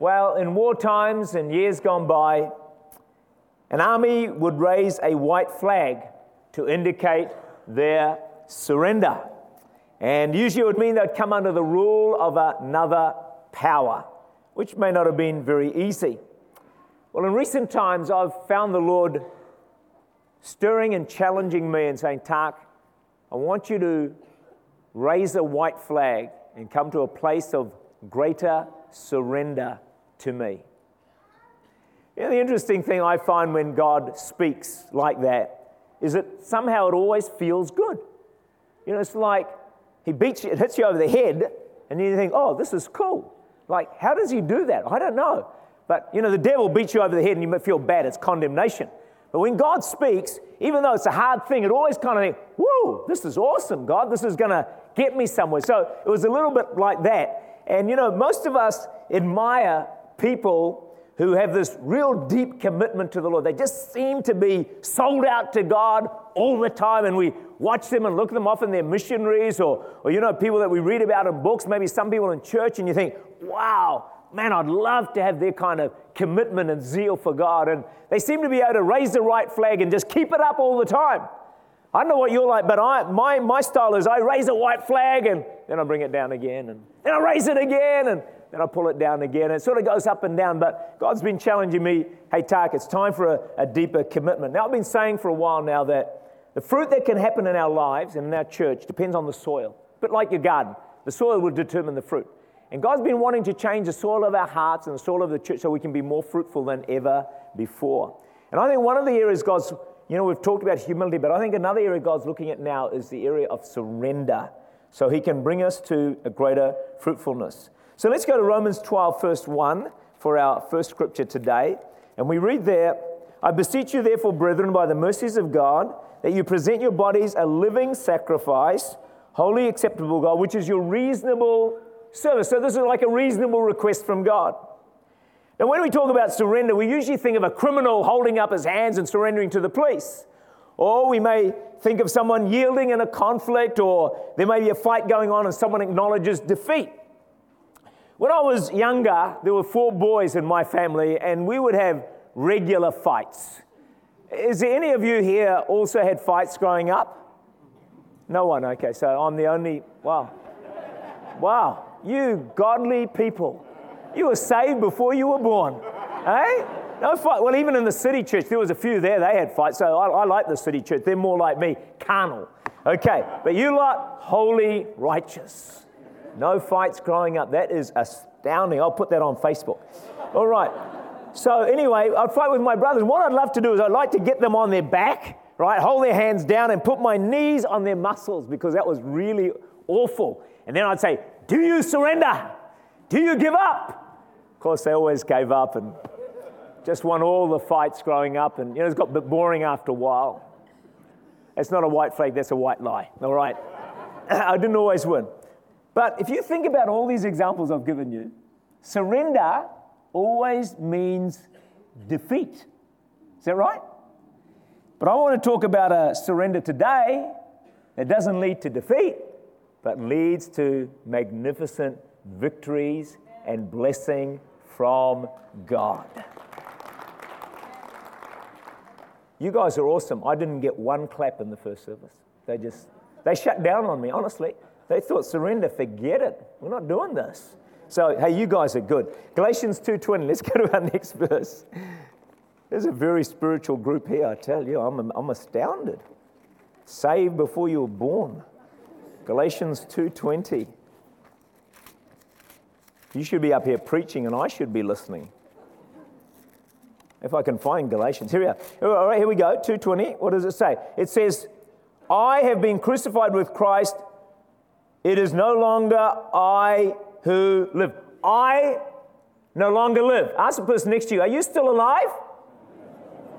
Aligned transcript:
Well, 0.00 0.36
in 0.36 0.54
war 0.54 0.76
times 0.76 1.34
and 1.34 1.52
years 1.52 1.80
gone 1.80 2.06
by, 2.06 2.50
an 3.68 3.80
army 3.80 4.28
would 4.28 4.56
raise 4.56 5.00
a 5.02 5.16
white 5.16 5.50
flag 5.50 6.02
to 6.52 6.68
indicate 6.68 7.30
their 7.66 8.18
surrender. 8.46 9.18
And 10.00 10.36
usually 10.36 10.62
it 10.62 10.66
would 10.66 10.78
mean 10.78 10.94
they'd 10.94 11.16
come 11.16 11.32
under 11.32 11.50
the 11.50 11.64
rule 11.64 12.16
of 12.20 12.36
another 12.36 13.14
power, 13.50 14.04
which 14.54 14.76
may 14.76 14.92
not 14.92 15.06
have 15.06 15.16
been 15.16 15.42
very 15.42 15.74
easy. 15.74 16.18
Well, 17.12 17.24
in 17.24 17.32
recent 17.32 17.68
times, 17.68 18.08
I've 18.08 18.46
found 18.46 18.72
the 18.72 18.78
Lord 18.78 19.24
stirring 20.40 20.94
and 20.94 21.08
challenging 21.08 21.68
me 21.68 21.86
and 21.86 21.98
saying, 21.98 22.20
Tak, 22.24 22.54
I 23.32 23.34
want 23.34 23.68
you 23.68 23.80
to 23.80 24.14
raise 24.94 25.34
a 25.34 25.42
white 25.42 25.80
flag 25.80 26.30
and 26.54 26.70
come 26.70 26.92
to 26.92 27.00
a 27.00 27.08
place 27.08 27.52
of 27.52 27.72
greater 28.08 28.64
surrender 28.92 29.80
to 30.18 30.32
me. 30.32 30.62
You 32.16 32.24
know, 32.24 32.30
the 32.30 32.40
interesting 32.40 32.82
thing 32.82 33.00
I 33.00 33.16
find 33.16 33.54
when 33.54 33.74
God 33.74 34.18
speaks 34.18 34.84
like 34.92 35.20
that 35.22 35.76
is 36.00 36.14
that 36.14 36.26
somehow 36.42 36.88
it 36.88 36.94
always 36.94 37.28
feels 37.28 37.70
good. 37.70 37.98
You 38.86 38.94
know, 38.94 39.00
it's 39.00 39.14
like 39.14 39.48
he 40.04 40.12
beats 40.12 40.44
you, 40.44 40.50
it 40.50 40.58
hits 40.64 40.78
you 40.78 40.84
over 40.84 40.98
the 40.98 41.08
head, 41.08 41.50
and 41.90 42.00
then 42.00 42.06
you 42.06 42.16
think, 42.16 42.32
oh, 42.34 42.56
this 42.56 42.72
is 42.72 42.88
cool. 42.88 43.34
Like, 43.68 43.96
how 43.98 44.14
does 44.14 44.30
he 44.30 44.40
do 44.40 44.66
that? 44.66 44.90
I 44.90 44.98
don't 44.98 45.14
know. 45.16 45.48
But, 45.86 46.08
you 46.12 46.22
know, 46.22 46.30
the 46.30 46.38
devil 46.38 46.68
beats 46.68 46.94
you 46.94 47.02
over 47.02 47.14
the 47.14 47.22
head 47.22 47.36
and 47.36 47.42
you 47.42 47.58
feel 47.58 47.78
bad. 47.78 48.04
It's 48.06 48.16
condemnation. 48.16 48.88
But 49.32 49.40
when 49.40 49.56
God 49.56 49.84
speaks, 49.84 50.38
even 50.60 50.82
though 50.82 50.94
it's 50.94 51.06
a 51.06 51.10
hard 51.10 51.46
thing, 51.46 51.64
it 51.64 51.70
always 51.70 51.98
kind 51.98 52.18
of 52.18 52.24
think, 52.24 52.36
whoa, 52.58 53.04
this 53.08 53.24
is 53.24 53.36
awesome, 53.36 53.86
God. 53.86 54.10
This 54.10 54.24
is 54.24 54.36
going 54.36 54.50
to 54.50 54.66
get 54.96 55.16
me 55.16 55.26
somewhere. 55.26 55.60
So 55.60 55.90
it 56.04 56.08
was 56.08 56.24
a 56.24 56.30
little 56.30 56.50
bit 56.50 56.76
like 56.76 57.02
that. 57.04 57.62
And, 57.66 57.90
you 57.90 57.96
know, 57.96 58.10
most 58.10 58.46
of 58.46 58.56
us 58.56 58.86
admire 59.10 59.86
people 60.18 60.84
who 61.16 61.32
have 61.32 61.52
this 61.52 61.76
real 61.80 62.26
deep 62.28 62.60
commitment 62.60 63.10
to 63.10 63.20
the 63.20 63.28
Lord. 63.28 63.44
They 63.44 63.52
just 63.52 63.92
seem 63.92 64.22
to 64.22 64.34
be 64.34 64.66
sold 64.82 65.24
out 65.24 65.52
to 65.54 65.64
God 65.64 66.08
all 66.34 66.60
the 66.60 66.70
time, 66.70 67.06
and 67.06 67.16
we 67.16 67.32
watch 67.58 67.88
them 67.88 68.06
and 68.06 68.16
look 68.16 68.30
at 68.30 68.34
them 68.34 68.46
off 68.46 68.62
in 68.62 68.70
their 68.70 68.84
missionaries 68.84 69.58
or, 69.58 69.84
or 70.04 70.12
you 70.12 70.20
know, 70.20 70.32
people 70.32 70.60
that 70.60 70.70
we 70.70 70.78
read 70.78 71.02
about 71.02 71.26
in 71.26 71.42
books, 71.42 71.66
maybe 71.66 71.88
some 71.88 72.08
people 72.08 72.30
in 72.30 72.40
church, 72.40 72.78
and 72.78 72.86
you 72.86 72.94
think, 72.94 73.14
wow, 73.42 74.12
man, 74.32 74.52
I'd 74.52 74.66
love 74.66 75.12
to 75.14 75.22
have 75.22 75.40
their 75.40 75.52
kind 75.52 75.80
of 75.80 75.92
commitment 76.14 76.70
and 76.70 76.80
zeal 76.80 77.16
for 77.16 77.34
God. 77.34 77.68
And 77.68 77.82
they 78.10 78.20
seem 78.20 78.42
to 78.42 78.48
be 78.48 78.58
able 78.58 78.74
to 78.74 78.82
raise 78.82 79.12
the 79.12 79.20
right 79.20 79.50
flag 79.50 79.80
and 79.82 79.90
just 79.90 80.08
keep 80.08 80.32
it 80.32 80.40
up 80.40 80.60
all 80.60 80.78
the 80.78 80.84
time. 80.84 81.22
I 81.92 82.00
don't 82.00 82.10
know 82.10 82.18
what 82.18 82.30
you're 82.30 82.46
like, 82.46 82.68
but 82.68 82.78
I, 82.78 83.10
my, 83.10 83.40
my 83.40 83.60
style 83.60 83.94
is 83.96 84.06
I 84.06 84.18
raise 84.18 84.46
a 84.46 84.54
white 84.54 84.86
flag 84.86 85.26
and 85.26 85.44
then 85.68 85.80
I 85.80 85.84
bring 85.84 86.02
it 86.02 86.12
down 86.12 86.30
again, 86.30 86.68
and 86.68 86.80
then 87.02 87.14
I 87.14 87.18
raise 87.18 87.48
it 87.48 87.56
again, 87.56 88.08
and 88.08 88.22
then 88.50 88.60
I 88.60 88.66
pull 88.66 88.88
it 88.88 88.98
down 88.98 89.22
again. 89.22 89.44
And 89.44 89.52
it 89.52 89.62
sort 89.62 89.78
of 89.78 89.84
goes 89.84 90.06
up 90.06 90.24
and 90.24 90.36
down, 90.36 90.58
but 90.58 90.96
God's 90.98 91.22
been 91.22 91.38
challenging 91.38 91.82
me 91.82 92.06
hey, 92.32 92.42
Tak, 92.42 92.74
it's 92.74 92.86
time 92.86 93.12
for 93.12 93.34
a, 93.34 93.40
a 93.58 93.66
deeper 93.66 94.04
commitment. 94.04 94.52
Now, 94.52 94.66
I've 94.66 94.72
been 94.72 94.84
saying 94.84 95.18
for 95.18 95.28
a 95.28 95.34
while 95.34 95.62
now 95.62 95.84
that 95.84 96.52
the 96.54 96.60
fruit 96.60 96.90
that 96.90 97.04
can 97.04 97.16
happen 97.16 97.46
in 97.46 97.56
our 97.56 97.70
lives 97.70 98.16
and 98.16 98.26
in 98.26 98.34
our 98.34 98.44
church 98.44 98.86
depends 98.86 99.14
on 99.14 99.26
the 99.26 99.32
soil. 99.32 99.76
But 100.00 100.10
like 100.10 100.30
your 100.30 100.40
garden, 100.40 100.74
the 101.04 101.12
soil 101.12 101.38
will 101.40 101.50
determine 101.50 101.94
the 101.94 102.02
fruit. 102.02 102.26
And 102.70 102.82
God's 102.82 103.02
been 103.02 103.18
wanting 103.18 103.44
to 103.44 103.54
change 103.54 103.86
the 103.86 103.92
soil 103.92 104.24
of 104.24 104.34
our 104.34 104.46
hearts 104.46 104.86
and 104.86 104.94
the 104.94 104.98
soil 104.98 105.22
of 105.22 105.30
the 105.30 105.38
church 105.38 105.60
so 105.60 105.70
we 105.70 105.80
can 105.80 105.92
be 105.92 106.02
more 106.02 106.22
fruitful 106.22 106.64
than 106.64 106.84
ever 106.88 107.26
before. 107.56 108.16
And 108.52 108.60
I 108.60 108.68
think 108.68 108.82
one 108.82 108.96
of 108.96 109.06
the 109.06 109.12
areas 109.12 109.42
God's, 109.42 109.72
you 110.08 110.16
know, 110.16 110.24
we've 110.24 110.42
talked 110.42 110.62
about 110.62 110.78
humility, 110.78 111.18
but 111.18 111.30
I 111.30 111.38
think 111.38 111.54
another 111.54 111.80
area 111.80 112.00
God's 112.00 112.26
looking 112.26 112.50
at 112.50 112.60
now 112.60 112.88
is 112.88 113.08
the 113.08 113.26
area 113.26 113.46
of 113.48 113.64
surrender 113.64 114.50
so 114.90 115.08
he 115.08 115.20
can 115.20 115.42
bring 115.42 115.62
us 115.62 115.80
to 115.82 116.16
a 116.24 116.30
greater 116.30 116.74
fruitfulness. 117.00 117.70
So 117.98 118.08
let's 118.08 118.24
go 118.24 118.36
to 118.36 118.42
Romans 118.44 118.78
12, 118.78 119.20
first 119.20 119.48
1 119.48 119.90
for 120.20 120.38
our 120.38 120.64
first 120.70 120.88
scripture 120.88 121.24
today. 121.24 121.78
And 122.16 122.28
we 122.28 122.38
read 122.38 122.64
there 122.64 122.96
I 123.42 123.50
beseech 123.50 123.92
you, 123.92 124.02
therefore, 124.02 124.32
brethren, 124.32 124.72
by 124.72 124.86
the 124.86 124.94
mercies 124.94 125.36
of 125.36 125.50
God, 125.50 125.92
that 126.22 126.32
you 126.32 126.44
present 126.44 126.80
your 126.80 126.92
bodies 126.92 127.34
a 127.36 127.44
living 127.44 127.94
sacrifice, 127.94 128.96
wholly 129.32 129.66
acceptable 129.66 130.20
God, 130.20 130.38
which 130.38 130.54
is 130.54 130.68
your 130.68 130.80
reasonable 130.80 131.80
service. 132.12 132.50
So 132.50 132.60
this 132.60 132.74
is 132.74 132.78
like 132.78 133.02
a 133.02 133.08
reasonable 133.08 133.62
request 133.62 134.06
from 134.06 134.22
God. 134.22 134.54
Now, 135.58 135.66
when 135.66 135.82
we 135.82 135.90
talk 135.90 136.08
about 136.08 136.32
surrender, 136.32 136.76
we 136.76 136.88
usually 136.88 137.16
think 137.16 137.36
of 137.36 137.42
a 137.42 137.50
criminal 137.50 138.04
holding 138.04 138.38
up 138.38 138.52
his 138.52 138.64
hands 138.64 138.98
and 138.98 139.08
surrendering 139.08 139.50
to 139.50 139.60
the 139.60 139.70
police. 139.70 140.24
Or 140.76 141.08
we 141.08 141.18
may 141.18 141.52
think 141.80 141.98
of 141.98 142.12
someone 142.12 142.46
yielding 142.46 142.90
in 142.90 143.00
a 143.00 143.08
conflict, 143.08 143.80
or 143.80 144.32
there 144.36 144.46
may 144.46 144.60
be 144.60 144.68
a 144.68 144.74
fight 144.76 145.08
going 145.08 145.32
on 145.32 145.46
and 145.46 145.54
someone 145.54 145.80
acknowledges 145.80 146.38
defeat. 146.38 146.90
When 148.18 148.32
I 148.32 148.40
was 148.40 148.72
younger, 148.72 149.36
there 149.44 149.54
were 149.54 149.62
four 149.62 149.92
boys 149.92 150.34
in 150.34 150.44
my 150.44 150.64
family, 150.64 151.18
and 151.20 151.46
we 151.46 151.60
would 151.60 151.74
have 151.74 152.04
regular 152.34 152.90
fights. 152.90 153.62
Is 154.32 154.58
there 154.58 154.74
any 154.74 154.90
of 154.90 155.04
you 155.04 155.22
here 155.22 155.62
also 155.68 156.02
had 156.02 156.20
fights 156.20 156.58
growing 156.58 156.90
up? 156.90 157.14
No 158.28 158.44
one, 158.46 158.64
okay, 158.64 158.92
so 158.92 159.06
I'm 159.06 159.36
the 159.36 159.46
only, 159.46 159.82
wow. 160.02 160.32
Wow, 161.38 161.84
you 162.04 162.50
godly 162.56 163.06
people. 163.06 163.64
You 164.16 164.26
were 164.26 164.36
saved 164.36 164.80
before 164.80 165.14
you 165.14 165.28
were 165.28 165.38
born, 165.38 165.76
eh? 166.26 166.64
No 167.00 167.14
fight. 167.14 167.40
Well, 167.40 167.54
even 167.54 167.76
in 167.76 167.84
the 167.84 167.92
city 167.92 168.24
church, 168.24 168.46
there 168.46 168.58
was 168.58 168.70
a 168.70 168.74
few 168.74 169.00
there, 169.00 169.20
they 169.20 169.38
had 169.38 169.54
fights. 169.54 169.78
So 169.78 169.96
I, 169.96 170.08
I 170.08 170.24
like 170.24 170.48
the 170.48 170.56
city 170.56 170.82
church. 170.82 171.04
They're 171.04 171.14
more 171.14 171.38
like 171.38 171.56
me, 171.56 171.76
carnal. 172.00 172.48
Okay, 172.84 173.22
but 173.44 173.54
you 173.54 173.76
lot, 173.76 174.18
holy, 174.20 174.88
righteous. 174.96 175.84
No 176.38 176.60
fights 176.60 177.00
growing 177.00 177.36
up. 177.36 177.50
That 177.50 177.72
is 177.72 177.92
astounding. 177.96 178.80
I'll 178.80 178.92
put 178.92 179.10
that 179.10 179.22
on 179.22 179.36
Facebook. 179.36 179.78
All 180.34 180.46
right. 180.46 180.70
So, 181.34 181.62
anyway, 181.62 182.10
I'd 182.16 182.32
fight 182.32 182.50
with 182.50 182.60
my 182.60 182.76
brothers. 182.76 183.02
What 183.02 183.26
I'd 183.26 183.34
love 183.34 183.52
to 183.52 183.60
do 183.60 183.74
is 183.74 183.80
I'd 183.80 183.90
like 183.90 184.12
to 184.12 184.18
get 184.18 184.40
them 184.40 184.56
on 184.56 184.70
their 184.70 184.82
back, 184.82 185.40
right? 185.58 185.80
Hold 185.80 186.04
their 186.04 186.14
hands 186.14 186.44
down 186.44 186.70
and 186.70 186.82
put 186.82 187.00
my 187.00 187.16
knees 187.16 187.64
on 187.64 187.84
their 187.84 187.96
muscles 187.96 188.46
because 188.46 188.74
that 188.74 188.86
was 188.86 189.00
really 189.00 189.50
awful. 189.88 190.42
And 190.66 190.76
then 190.76 190.84
I'd 190.84 191.00
say, 191.00 191.20
Do 191.48 191.60
you 191.60 191.82
surrender? 191.82 192.50
Do 193.08 193.20
you 193.20 193.36
give 193.36 193.54
up? 193.54 194.20
Of 194.54 194.60
course, 194.60 194.82
they 194.82 194.92
always 194.92 195.24
gave 195.24 195.50
up 195.50 195.76
and 195.76 195.92
just 196.84 197.04
won 197.04 197.22
all 197.22 197.48
the 197.48 197.58
fights 197.58 198.02
growing 198.02 198.36
up. 198.36 198.58
And, 198.58 198.76
you 198.76 198.82
know, 198.82 198.86
it's 198.86 198.94
got 198.94 199.10
a 199.10 199.12
bit 199.12 199.28
boring 199.28 199.62
after 199.62 199.92
a 199.92 199.94
while. 199.94 200.44
It's 201.56 201.70
not 201.70 201.84
a 201.84 201.88
white 201.88 202.14
flag, 202.14 202.34
that's 202.34 202.50
a 202.50 202.56
white 202.56 202.82
lie. 202.82 203.10
All 203.20 203.34
right. 203.34 203.56
I 204.30 204.56
didn't 204.56 204.76
always 204.76 205.04
win. 205.04 205.26
But 205.94 206.20
if 206.20 206.28
you 206.28 206.42
think 206.42 206.66
about 206.66 206.88
all 206.88 207.06
these 207.06 207.24
examples 207.24 207.70
I've 207.70 207.86
given 207.86 208.12
you, 208.12 208.30
surrender 208.82 209.64
always 210.12 210.78
means 210.78 211.48
defeat. 212.06 212.66
Is 213.38 213.44
that 213.44 213.56
right? 213.56 213.80
But 214.98 215.08
I 215.08 215.14
want 215.14 215.40
to 215.40 215.48
talk 215.48 215.64
about 215.64 215.92
a 215.92 216.14
surrender 216.14 216.60
today 216.60 217.30
that 217.96 218.08
doesn't 218.08 218.40
lead 218.40 218.60
to 218.62 218.70
defeat, 218.70 219.16
but 219.82 220.00
leads 220.00 220.48
to 220.50 220.90
magnificent 221.06 221.98
victories 222.38 223.16
and 223.46 223.70
blessing 223.70 224.40
from 224.76 225.28
God. 225.66 226.06
You 229.38 229.52
guys 229.52 229.78
are 229.78 229.86
awesome. 229.86 230.26
I 230.26 230.34
didn't 230.34 230.60
get 230.60 230.76
one 230.76 231.06
clap 231.06 231.40
in 231.40 231.50
the 231.50 231.56
first 231.56 231.84
service. 231.84 232.12
They 232.46 232.58
just, 232.58 232.88
they 233.24 233.34
shut 233.34 233.62
down 233.62 233.84
on 233.84 234.00
me, 234.00 234.10
honestly. 234.10 234.54
They 234.88 235.00
thought, 235.00 235.26
surrender, 235.26 235.68
forget 235.68 236.22
it. 236.22 236.42
We're 236.60 236.70
not 236.70 236.88
doing 236.88 237.14
this. 237.14 237.56
So, 237.88 238.18
hey, 238.18 238.38
you 238.38 238.46
guys 238.46 238.76
are 238.76 238.80
good. 238.80 239.14
Galatians 239.34 239.80
2.20, 239.80 240.26
let's 240.26 240.42
go 240.42 240.64
to 240.64 240.72
our 240.72 240.80
next 240.80 241.12
verse. 241.12 241.64
There's 242.70 242.84
a 242.84 242.92
very 242.92 243.24
spiritual 243.24 243.76
group 243.76 244.08
here, 244.08 244.26
I 244.26 244.34
tell 244.34 244.66
you. 244.66 244.80
I'm, 244.80 245.10
I'm 245.14 245.30
astounded. 245.30 246.00
Saved 246.84 247.36
before 247.36 247.68
you 247.68 247.82
were 247.82 247.88
born. 247.88 248.42
Galatians 249.24 249.86
2.20. 249.86 250.66
You 253.14 253.24
should 253.24 253.40
be 253.40 253.52
up 253.52 253.64
here 253.64 253.78
preaching 253.78 254.26
and 254.26 254.34
I 254.34 254.48
should 254.48 254.72
be 254.72 254.82
listening. 254.82 255.30
If 257.20 257.34
I 257.34 257.42
can 257.42 257.58
find 257.58 257.90
Galatians. 257.90 258.30
Here 258.30 258.40
we 258.40 258.46
are. 258.46 258.56
All 258.96 259.06
right, 259.06 259.18
here 259.18 259.26
we 259.26 259.34
go. 259.34 259.60
2.20. 259.64 260.18
What 260.20 260.30
does 260.30 260.44
it 260.44 260.52
say? 260.52 260.76
It 260.96 261.08
says, 261.08 261.48
I 262.08 262.40
have 262.40 262.60
been 262.60 262.78
crucified 262.78 263.34
with 263.34 263.52
Christ 263.52 263.96
it 265.08 265.18
is 265.18 265.32
no 265.32 265.54
longer 265.54 266.12
I 266.34 266.94
who 267.22 267.70
live. 267.72 267.92
I 268.22 268.76
no 269.54 269.70
longer 269.70 270.02
live. 270.02 270.32
Ask 270.38 270.58
the 270.58 270.66
person 270.66 270.90
next 270.90 271.06
to 271.06 271.14
you, 271.14 271.22
are 271.22 271.28
you 271.28 271.42
still 271.42 271.70
alive? 271.70 272.10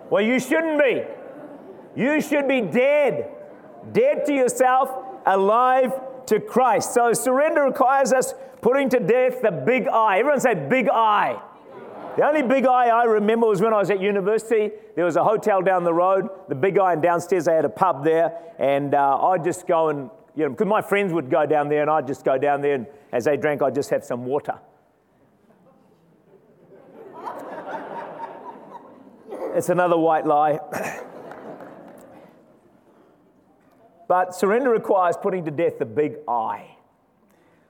Well, 0.09 0.23
you 0.23 0.39
shouldn't 0.39 0.79
be. 0.79 1.03
You 1.95 2.21
should 2.21 2.47
be 2.47 2.61
dead. 2.61 3.29
Dead 3.91 4.25
to 4.25 4.33
yourself, 4.33 4.89
alive 5.27 5.93
to 6.25 6.39
Christ. 6.39 6.95
So 6.95 7.13
surrender 7.13 7.61
requires 7.61 8.13
us 8.13 8.33
putting 8.61 8.89
to 8.89 8.99
death 8.99 9.41
the 9.43 9.51
big 9.51 9.87
I. 9.87 10.19
Everyone 10.19 10.39
say 10.39 10.55
big 10.55 10.89
I. 10.89 11.39
The 12.17 12.25
only 12.25 12.41
big 12.41 12.65
I 12.65 12.87
I 12.87 13.03
remember 13.03 13.45
was 13.45 13.61
when 13.61 13.73
I 13.73 13.77
was 13.77 13.91
at 13.91 14.01
university. 14.01 14.71
There 14.95 15.05
was 15.05 15.15
a 15.15 15.23
hotel 15.23 15.61
down 15.61 15.83
the 15.83 15.93
road, 15.93 16.29
the 16.47 16.55
big 16.55 16.79
I, 16.79 16.93
and 16.93 17.01
downstairs 17.01 17.45
they 17.45 17.53
had 17.53 17.65
a 17.65 17.69
pub 17.69 18.03
there. 18.03 18.33
And 18.57 18.95
uh, 18.95 19.27
I'd 19.27 19.43
just 19.43 19.67
go 19.67 19.89
and 19.89 20.09
you 20.39 20.45
know, 20.45 20.51
because 20.51 20.67
my 20.67 20.81
friends 20.81 21.11
would 21.11 21.29
go 21.29 21.45
down 21.45 21.67
there 21.67 21.81
and 21.81 21.91
I'd 21.91 22.07
just 22.07 22.23
go 22.23 22.37
down 22.37 22.61
there 22.61 22.75
and 22.75 22.87
as 23.11 23.25
they 23.25 23.35
drank, 23.35 23.61
I'd 23.61 23.75
just 23.75 23.89
have 23.89 24.05
some 24.05 24.23
water. 24.23 24.57
it's 29.53 29.67
another 29.67 29.97
white 29.97 30.25
lie. 30.25 30.59
but 34.07 34.33
surrender 34.33 34.69
requires 34.69 35.17
putting 35.21 35.43
to 35.43 35.51
death 35.51 35.77
the 35.77 35.85
big 35.85 36.15
I. 36.25 36.77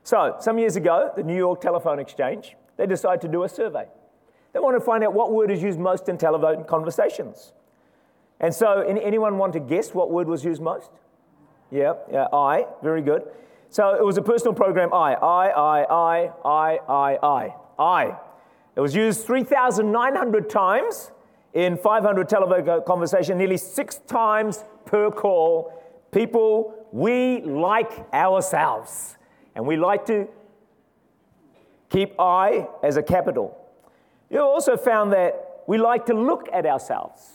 So, 0.03 0.35
some 0.39 0.59
years 0.59 0.75
ago, 0.75 1.11
the 1.15 1.23
New 1.23 1.35
York 1.35 1.61
Telephone 1.61 1.97
Exchange, 1.97 2.55
they 2.77 2.85
decided 2.85 3.21
to 3.21 3.27
do 3.27 3.45
a 3.45 3.49
survey. 3.49 3.87
They 4.53 4.59
wanted 4.59 4.79
to 4.79 4.85
find 4.85 5.03
out 5.03 5.13
what 5.13 5.31
word 5.31 5.49
is 5.49 5.63
used 5.63 5.79
most 5.79 6.07
in 6.07 6.19
telephone 6.19 6.65
conversations. 6.65 7.51
And 8.39 8.53
so, 8.53 8.81
anyone 8.81 9.39
want 9.39 9.53
to 9.53 9.59
guess 9.59 9.95
what 9.95 10.11
word 10.11 10.27
was 10.27 10.45
used 10.45 10.61
most? 10.61 10.91
Yeah, 11.71 11.93
yeah, 12.11 12.27
I. 12.33 12.65
Very 12.81 13.01
good. 13.01 13.23
So 13.69 13.93
it 13.93 14.03
was 14.03 14.17
a 14.17 14.21
personal 14.21 14.53
program. 14.53 14.91
I, 14.93 15.13
I, 15.13 15.47
I, 15.47 15.83
I, 15.83 16.31
I, 16.43 16.79
I, 16.87 17.17
I, 17.21 17.55
I. 17.77 18.17
It 18.75 18.81
was 18.81 18.95
used 18.95 19.25
3,900 19.25 20.49
times 20.49 21.11
in 21.53 21.77
500 21.77 22.29
telephone 22.29 22.83
conversation, 22.85 23.37
nearly 23.37 23.57
six 23.57 23.97
times 24.07 24.63
per 24.85 25.11
call. 25.11 25.73
People, 26.11 26.73
we 26.91 27.41
like 27.41 27.91
ourselves, 28.13 29.17
and 29.55 29.65
we 29.65 29.77
like 29.77 30.05
to 30.07 30.27
keep 31.89 32.19
I 32.19 32.67
as 32.83 32.97
a 32.97 33.03
capital. 33.03 33.55
You 34.29 34.41
also 34.41 34.77
found 34.77 35.13
that 35.13 35.63
we 35.67 35.77
like 35.77 36.05
to 36.07 36.13
look 36.13 36.47
at 36.51 36.65
ourselves. 36.65 37.27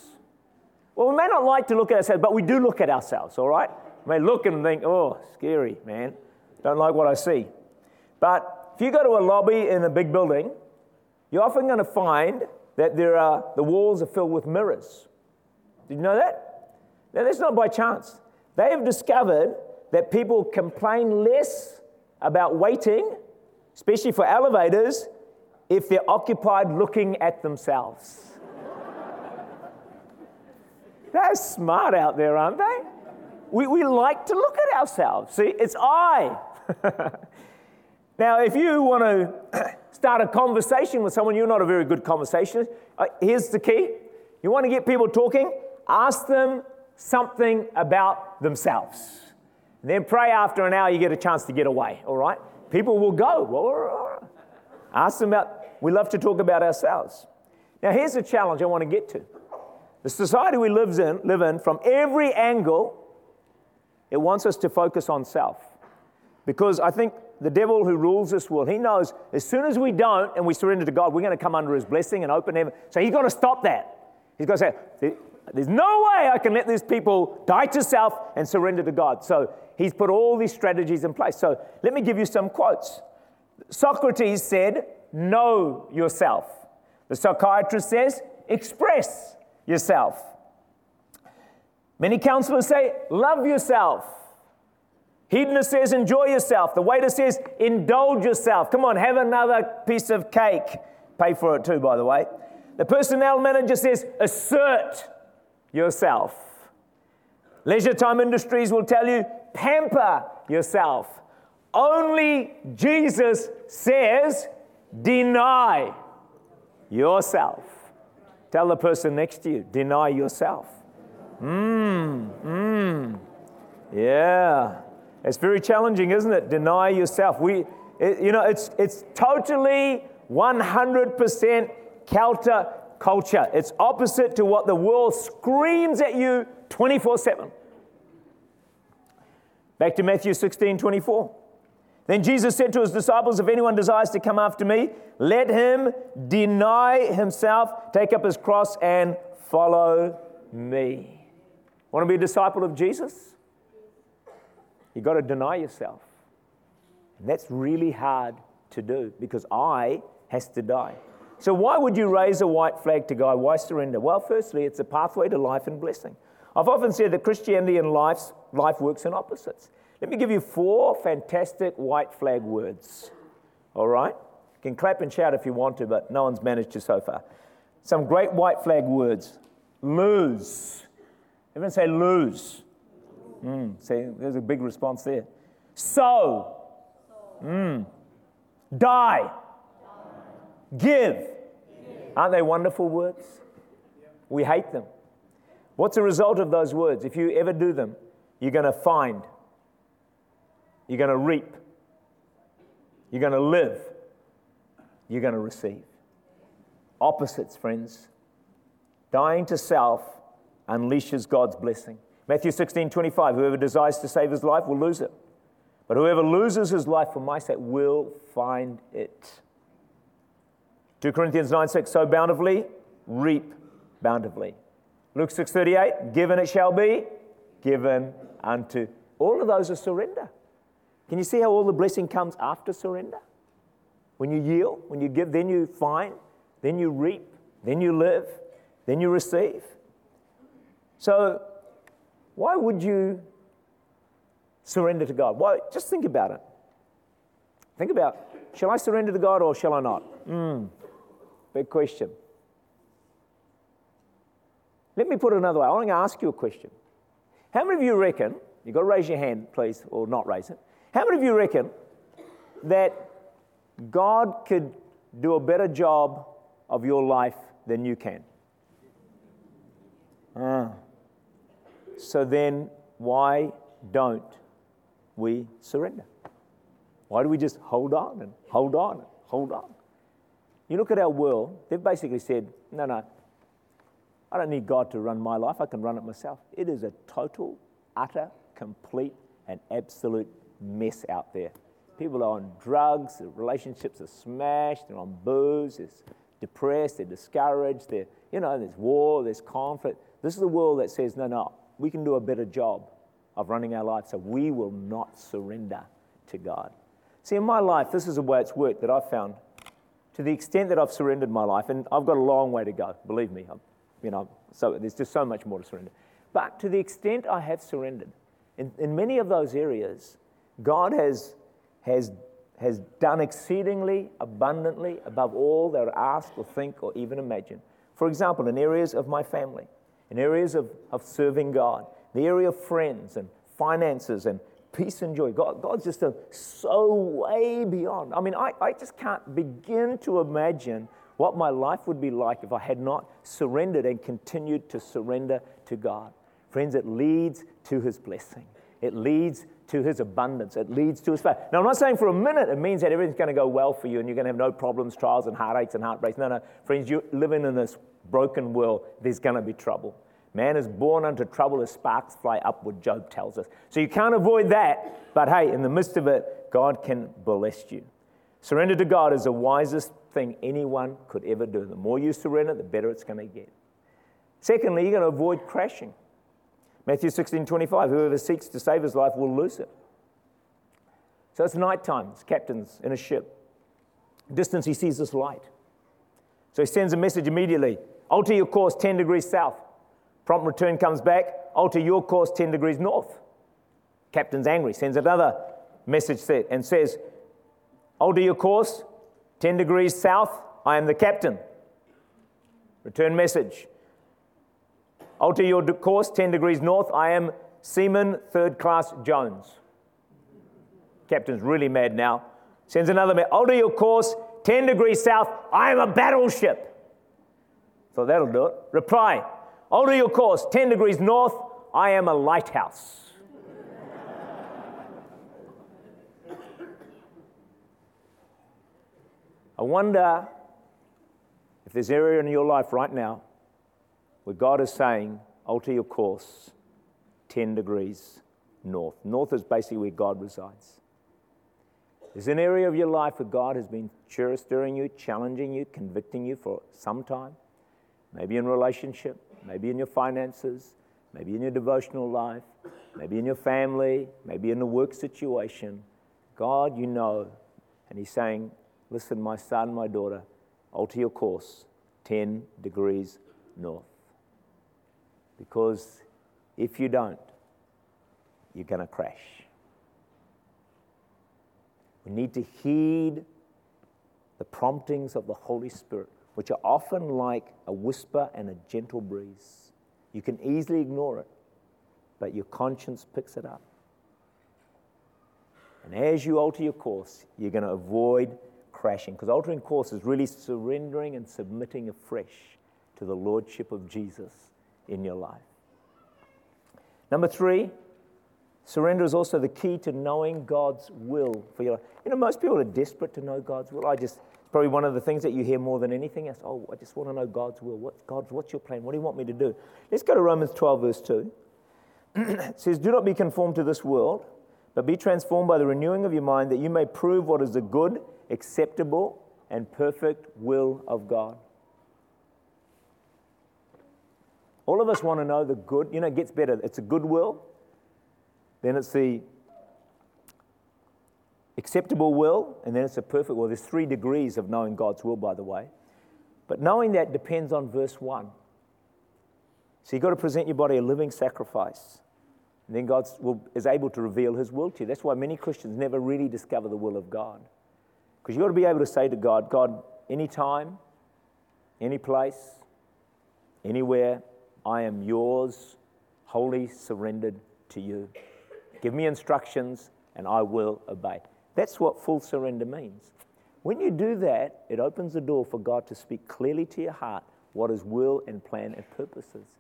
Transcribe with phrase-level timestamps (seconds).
[0.97, 3.39] Well, we may not like to look at ourselves, but we do look at ourselves,
[3.39, 3.71] all right?
[4.07, 6.15] May look and think, oh, scary, man.
[6.63, 7.47] Don't like what I see.
[8.21, 10.51] But if you go to a lobby in a big building,
[11.31, 12.45] you're often going to find
[12.77, 15.09] that there are, the walls are filled with mirrors.
[15.89, 16.77] Did you know that?
[17.13, 18.21] Now, that's not by chance.
[18.57, 19.55] They have discovered
[19.93, 21.81] that people complain less
[22.21, 23.17] about waiting,
[23.75, 25.07] especially for elevators,
[25.69, 28.33] if they're occupied looking at themselves.
[31.13, 32.79] They're smart out there, aren't they?
[33.51, 35.35] We, we like to look at ourselves.
[35.35, 36.37] See, it's I.
[38.19, 39.03] now, if you want
[39.53, 42.71] to start a conversation with someone, you're not a very good conversationist.
[42.99, 43.91] Uh, here's the key
[44.43, 45.51] you want to get people talking,
[45.89, 46.63] ask them
[46.97, 48.99] something about themselves.
[49.83, 52.39] then pray after an hour you get a chance to get away, all right?
[52.71, 54.21] People will go.
[54.93, 57.27] Ask them about, we love to talk about ourselves.
[57.83, 59.23] Now, here's a challenge I want to get to.
[60.03, 63.04] The society we live in, live in, from every angle,
[64.15, 65.57] it wants us to focus on self.
[66.47, 69.91] Because I think the devil who rules this world, he knows as soon as we
[69.91, 72.55] don't and we surrender to God, we're going to come under his blessing and open
[72.55, 72.73] heaven.
[72.91, 73.93] So he's got to stop that.
[74.39, 75.15] He's got to say,
[75.53, 79.25] there's no way I can let these people die to self and surrender to God.
[79.25, 81.37] So he's put all these strategies in place.
[81.37, 83.03] So let me give you some quotes.
[83.69, 86.47] Socrates said, Know yourself.
[87.09, 90.23] The psychiatrist says, Express yourself.
[91.99, 94.05] Many counselors say, Love yourself.
[95.29, 96.75] Hedonist says, enjoy yourself.
[96.77, 98.71] The waiter says, indulge yourself.
[98.71, 100.79] Come on, have another piece of cake.
[101.19, 102.27] Pay for it too, by the way.
[102.77, 105.09] The personnel manager says, assert
[105.73, 106.35] yourself.
[107.65, 109.25] Leisure time industries will tell you,
[109.55, 111.09] pamper yourself.
[111.73, 114.47] Only Jesus says,
[115.03, 115.93] deny
[116.91, 117.65] yourself.
[118.53, 120.67] Tell the person next to you, deny yourself.
[121.45, 123.19] Mmm, mmm.
[123.95, 124.81] Yeah.
[125.25, 126.49] It's very challenging, isn't it?
[126.49, 127.39] Deny yourself.
[127.39, 127.65] We,
[128.01, 131.71] it, you know, it's, it's totally 100%
[132.07, 132.67] counter
[132.99, 133.47] culture.
[133.53, 137.51] It's opposite to what the world screams at you 24 7.
[139.79, 141.35] Back to Matthew 16 24.
[142.07, 145.93] Then Jesus said to his disciples, If anyone desires to come after me, let him
[146.29, 149.17] deny himself, take up his cross, and
[149.49, 150.19] follow
[150.53, 151.14] me.
[151.95, 153.37] Want to be a disciple of Jesus?
[154.97, 156.03] You've got to deny yourself.
[157.21, 158.35] And that's really hard
[158.71, 160.97] to do because I has to die.
[161.39, 163.39] So, why would you raise a white flag to God?
[163.39, 164.01] Why surrender?
[164.01, 166.17] Well, firstly, it's a pathway to life and blessing.
[166.57, 169.71] I've often said that Christianity and life's, life works in opposites.
[170.01, 173.13] Let me give you four fantastic white flag words.
[173.75, 174.17] All right?
[174.17, 177.01] You can clap and shout if you want to, but no one's managed to so
[177.01, 177.23] far.
[177.85, 179.39] Some great white flag words
[179.81, 180.83] lose.
[181.55, 182.63] Everyone say lose.
[183.45, 185.25] Mm, see, there's a big response there.
[185.75, 186.57] Sow.
[187.45, 187.87] Mm.
[188.77, 189.31] Die.
[190.77, 191.17] Give.
[192.17, 193.25] Aren't they wonderful words?
[194.29, 194.85] We hate them.
[195.77, 197.05] What's the result of those words?
[197.05, 197.97] If you ever do them,
[198.41, 199.23] you're going to find,
[200.89, 201.57] you're going to reap,
[203.11, 203.81] you're going to live,
[205.09, 205.83] you're going to receive.
[207.01, 208.09] Opposites, friends.
[209.13, 210.03] Dying to self
[210.69, 211.99] unleashes God's blessing.
[212.27, 213.35] Matthew 16, 25.
[213.35, 215.13] Whoever desires to save his life will lose it.
[215.87, 219.41] But whoever loses his life for my sake will find it.
[221.01, 221.91] 2 Corinthians 9, 6.
[221.91, 222.65] So bountifully,
[223.07, 223.53] reap
[224.01, 224.55] bountifully.
[225.15, 226.15] Luke 6, 38.
[226.15, 227.05] Given it shall be,
[227.63, 228.87] given unto.
[229.19, 230.31] All of those are surrender.
[231.09, 233.19] Can you see how all the blessing comes after surrender?
[234.17, 236.15] When you yield, when you give, then you find,
[236.63, 237.27] then you reap,
[237.65, 238.27] then you live,
[238.87, 239.63] then you receive.
[240.99, 241.41] So
[242.35, 243.21] why would you
[244.65, 245.39] surrender to God?
[245.39, 245.59] Why?
[245.73, 246.41] Just think about it.
[247.79, 248.17] Think about,
[248.55, 250.27] shall I surrender to God or shall I not?
[250.27, 250.69] Mm,
[251.53, 252.11] big question.
[254.97, 255.67] Let me put it another way.
[255.67, 256.71] I want to ask you a question.
[257.53, 258.35] How many of you reckon,
[258.65, 260.59] you've got to raise your hand, please, or not raise it.
[260.93, 261.71] How many of you reckon
[262.63, 263.11] that
[263.91, 264.73] God could
[265.21, 266.27] do a better job
[266.71, 267.35] of your life
[267.67, 268.23] than you can?
[270.37, 270.71] Ah.
[271.99, 273.53] So then, why
[273.91, 274.25] don't
[275.17, 276.05] we surrender?
[277.09, 279.75] Why do we just hold on and hold on and hold on?
[280.69, 283.05] You look at our world, they've basically said, no, no,
[284.33, 286.41] I don't need God to run my life, I can run it myself.
[286.57, 287.59] It is a total,
[287.97, 289.13] utter, complete,
[289.47, 290.27] and absolute
[290.61, 291.51] mess out there.
[291.99, 295.89] People are on drugs, their relationships are smashed, they're on booze, they're
[296.41, 299.99] depressed, they're discouraged, they're, you know, there's war, there's conflict.
[300.23, 302.91] This is a world that says, no, no, we can do a better job
[303.37, 305.83] of running our life, so we will not surrender
[306.29, 306.73] to God.
[307.23, 309.35] See, in my life, this is the way it's worked that I've found.
[310.15, 312.73] To the extent that I've surrendered my life, and I've got a long way to
[312.73, 313.61] go, believe me, I'm,
[314.03, 315.91] you know, so there's just so much more to surrender.
[316.33, 318.13] But to the extent I have surrendered,
[318.59, 320.19] in, in many of those areas,
[320.63, 321.35] God has,
[321.83, 322.13] has,
[322.61, 327.61] has done exceedingly abundantly above all that I ask or think or even imagine.
[327.97, 329.65] For example, in areas of my family,
[330.15, 333.29] in areas of, of serving God, the area of friends and
[333.59, 334.39] finances and
[334.73, 335.33] peace and joy.
[335.33, 338.15] God, God's just so way beyond.
[338.15, 342.45] I mean, I, I just can't begin to imagine what my life would be like
[342.45, 346.13] if I had not surrendered and continued to surrender to God.
[346.49, 348.47] Friends, it leads to His blessing,
[348.83, 351.37] it leads to His abundance, it leads to His faith.
[351.53, 353.73] Now, I'm not saying for a minute it means that everything's going to go well
[353.73, 356.19] for you and you're going to have no problems, trials, and heartaches and heartbreaks.
[356.19, 356.41] No, no.
[356.65, 357.77] Friends, you're living in this
[358.11, 359.95] broken world, there's going to be trouble.
[360.35, 363.47] Man is born unto trouble as sparks fly upward, Job tells us.
[363.71, 367.71] So you can't avoid that, but hey, in the midst of it, God can bless
[367.71, 367.85] you.
[368.41, 371.65] Surrender to God is the wisest thing anyone could ever do.
[371.65, 373.49] The more you surrender, the better it's going to get.
[374.41, 375.95] Secondly, you're going to avoid crashing.
[376.87, 379.69] Matthew 16 25, whoever seeks to save his life will lose it.
[381.35, 383.37] So it's nighttime, it's captain's in a ship.
[384.33, 385.43] Distance, he sees this light.
[386.53, 387.79] So he sends a message immediately
[388.11, 389.61] alter your course 10 degrees south.
[390.25, 391.25] Prompt return comes back,
[391.55, 393.19] alter your course 10 degrees north.
[394.13, 395.35] Captain's angry, sends another
[395.87, 396.97] message set and says,
[397.99, 398.85] alter your course
[399.41, 400.31] 10 degrees south,
[400.65, 401.39] I am the captain.
[402.85, 403.67] Return message.
[405.25, 407.31] Alter your course 10 degrees north, I am
[407.63, 409.47] Seaman Third Class Jones.
[411.09, 412.25] Captain's really mad now.
[412.67, 413.31] Sends another message.
[413.33, 414.15] Alter your course
[414.45, 416.77] 10 degrees south, I am a battleship.
[417.95, 418.55] So that'll do it.
[418.73, 419.25] Reply.
[419.71, 421.33] Alter your course 10 degrees north,
[421.73, 423.13] I am a lighthouse.
[429.59, 430.29] I wonder
[431.65, 433.23] if there's area in your life right now
[434.25, 436.51] where God is saying, alter your course
[437.29, 438.21] 10 degrees
[438.63, 438.95] north.
[439.05, 440.81] North is basically where God resides.
[442.15, 446.25] There's an area of your life where God has been stirring you, challenging you, convicting
[446.25, 447.33] you for some time,
[448.13, 450.75] maybe in relationship, maybe in your finances,
[451.13, 452.45] maybe in your devotional life,
[452.97, 455.83] maybe in your family, maybe in a work situation.
[456.37, 457.27] God, you know.
[457.91, 458.53] And He's saying,
[458.91, 460.23] Listen, my son, my daughter,
[460.73, 461.65] alter your course
[462.05, 463.19] 10 degrees
[463.57, 463.83] north.
[465.49, 466.01] Because
[466.57, 467.19] if you don't,
[468.55, 469.21] you're going to crash.
[472.05, 473.25] We need to heed
[474.39, 479.01] the promptings of the Holy Spirit which are often like a whisper and a gentle
[479.01, 479.73] breeze.
[480.13, 481.29] You can easily ignore it,
[482.19, 483.63] but your conscience picks it up.
[485.85, 488.37] And as you alter your course, you're going to avoid
[488.73, 492.59] crashing, because altering course is really surrendering and submitting afresh
[492.99, 494.33] to the Lordship of Jesus
[494.89, 495.43] in your life.
[497.11, 497.71] Number three,
[498.65, 501.83] surrender is also the key to knowing God's will for your life.
[502.05, 503.87] You know, most people are desperate to know God's will.
[503.87, 506.39] I just it's probably one of the things that you hear more than anything else.
[506.45, 507.79] Oh, I just want to know God's will.
[507.79, 508.83] What, God's, what's your plan?
[508.83, 509.55] What do you want me to do?
[509.91, 511.33] Let's go to Romans 12, verse 2.
[512.17, 514.25] it says, Do not be conformed to this world,
[514.75, 517.53] but be transformed by the renewing of your mind, that you may prove what is
[517.53, 518.01] the good,
[518.31, 521.37] acceptable, and perfect will of God.
[524.67, 525.89] All of us want to know the good.
[525.93, 526.59] You know, it gets better.
[526.63, 527.45] It's a good will,
[528.63, 529.21] then it's the
[531.57, 533.47] acceptable will, and then it's a perfect will.
[533.47, 535.69] There's three degrees of knowing God's will, by the way.
[536.47, 538.29] But knowing that depends on verse 1.
[539.83, 542.01] So you've got to present your body a living sacrifice.
[542.67, 543.07] And then God
[543.55, 544.87] is able to reveal his will to you.
[544.87, 547.41] That's why many Christians never really discover the will of God.
[548.23, 550.79] Because you've got to be able to say to God, God, anytime,
[551.81, 552.55] any place,
[553.65, 554.23] anywhere,
[554.67, 555.77] I am yours,
[556.25, 557.39] wholly surrendered
[557.71, 558.09] to you.
[558.83, 561.21] Give me instructions and I will obey.
[561.55, 563.13] That's what full surrender means.
[563.63, 566.93] When you do that, it opens the door for God to speak clearly to your
[566.93, 569.57] heart what His will and plan and purpose is.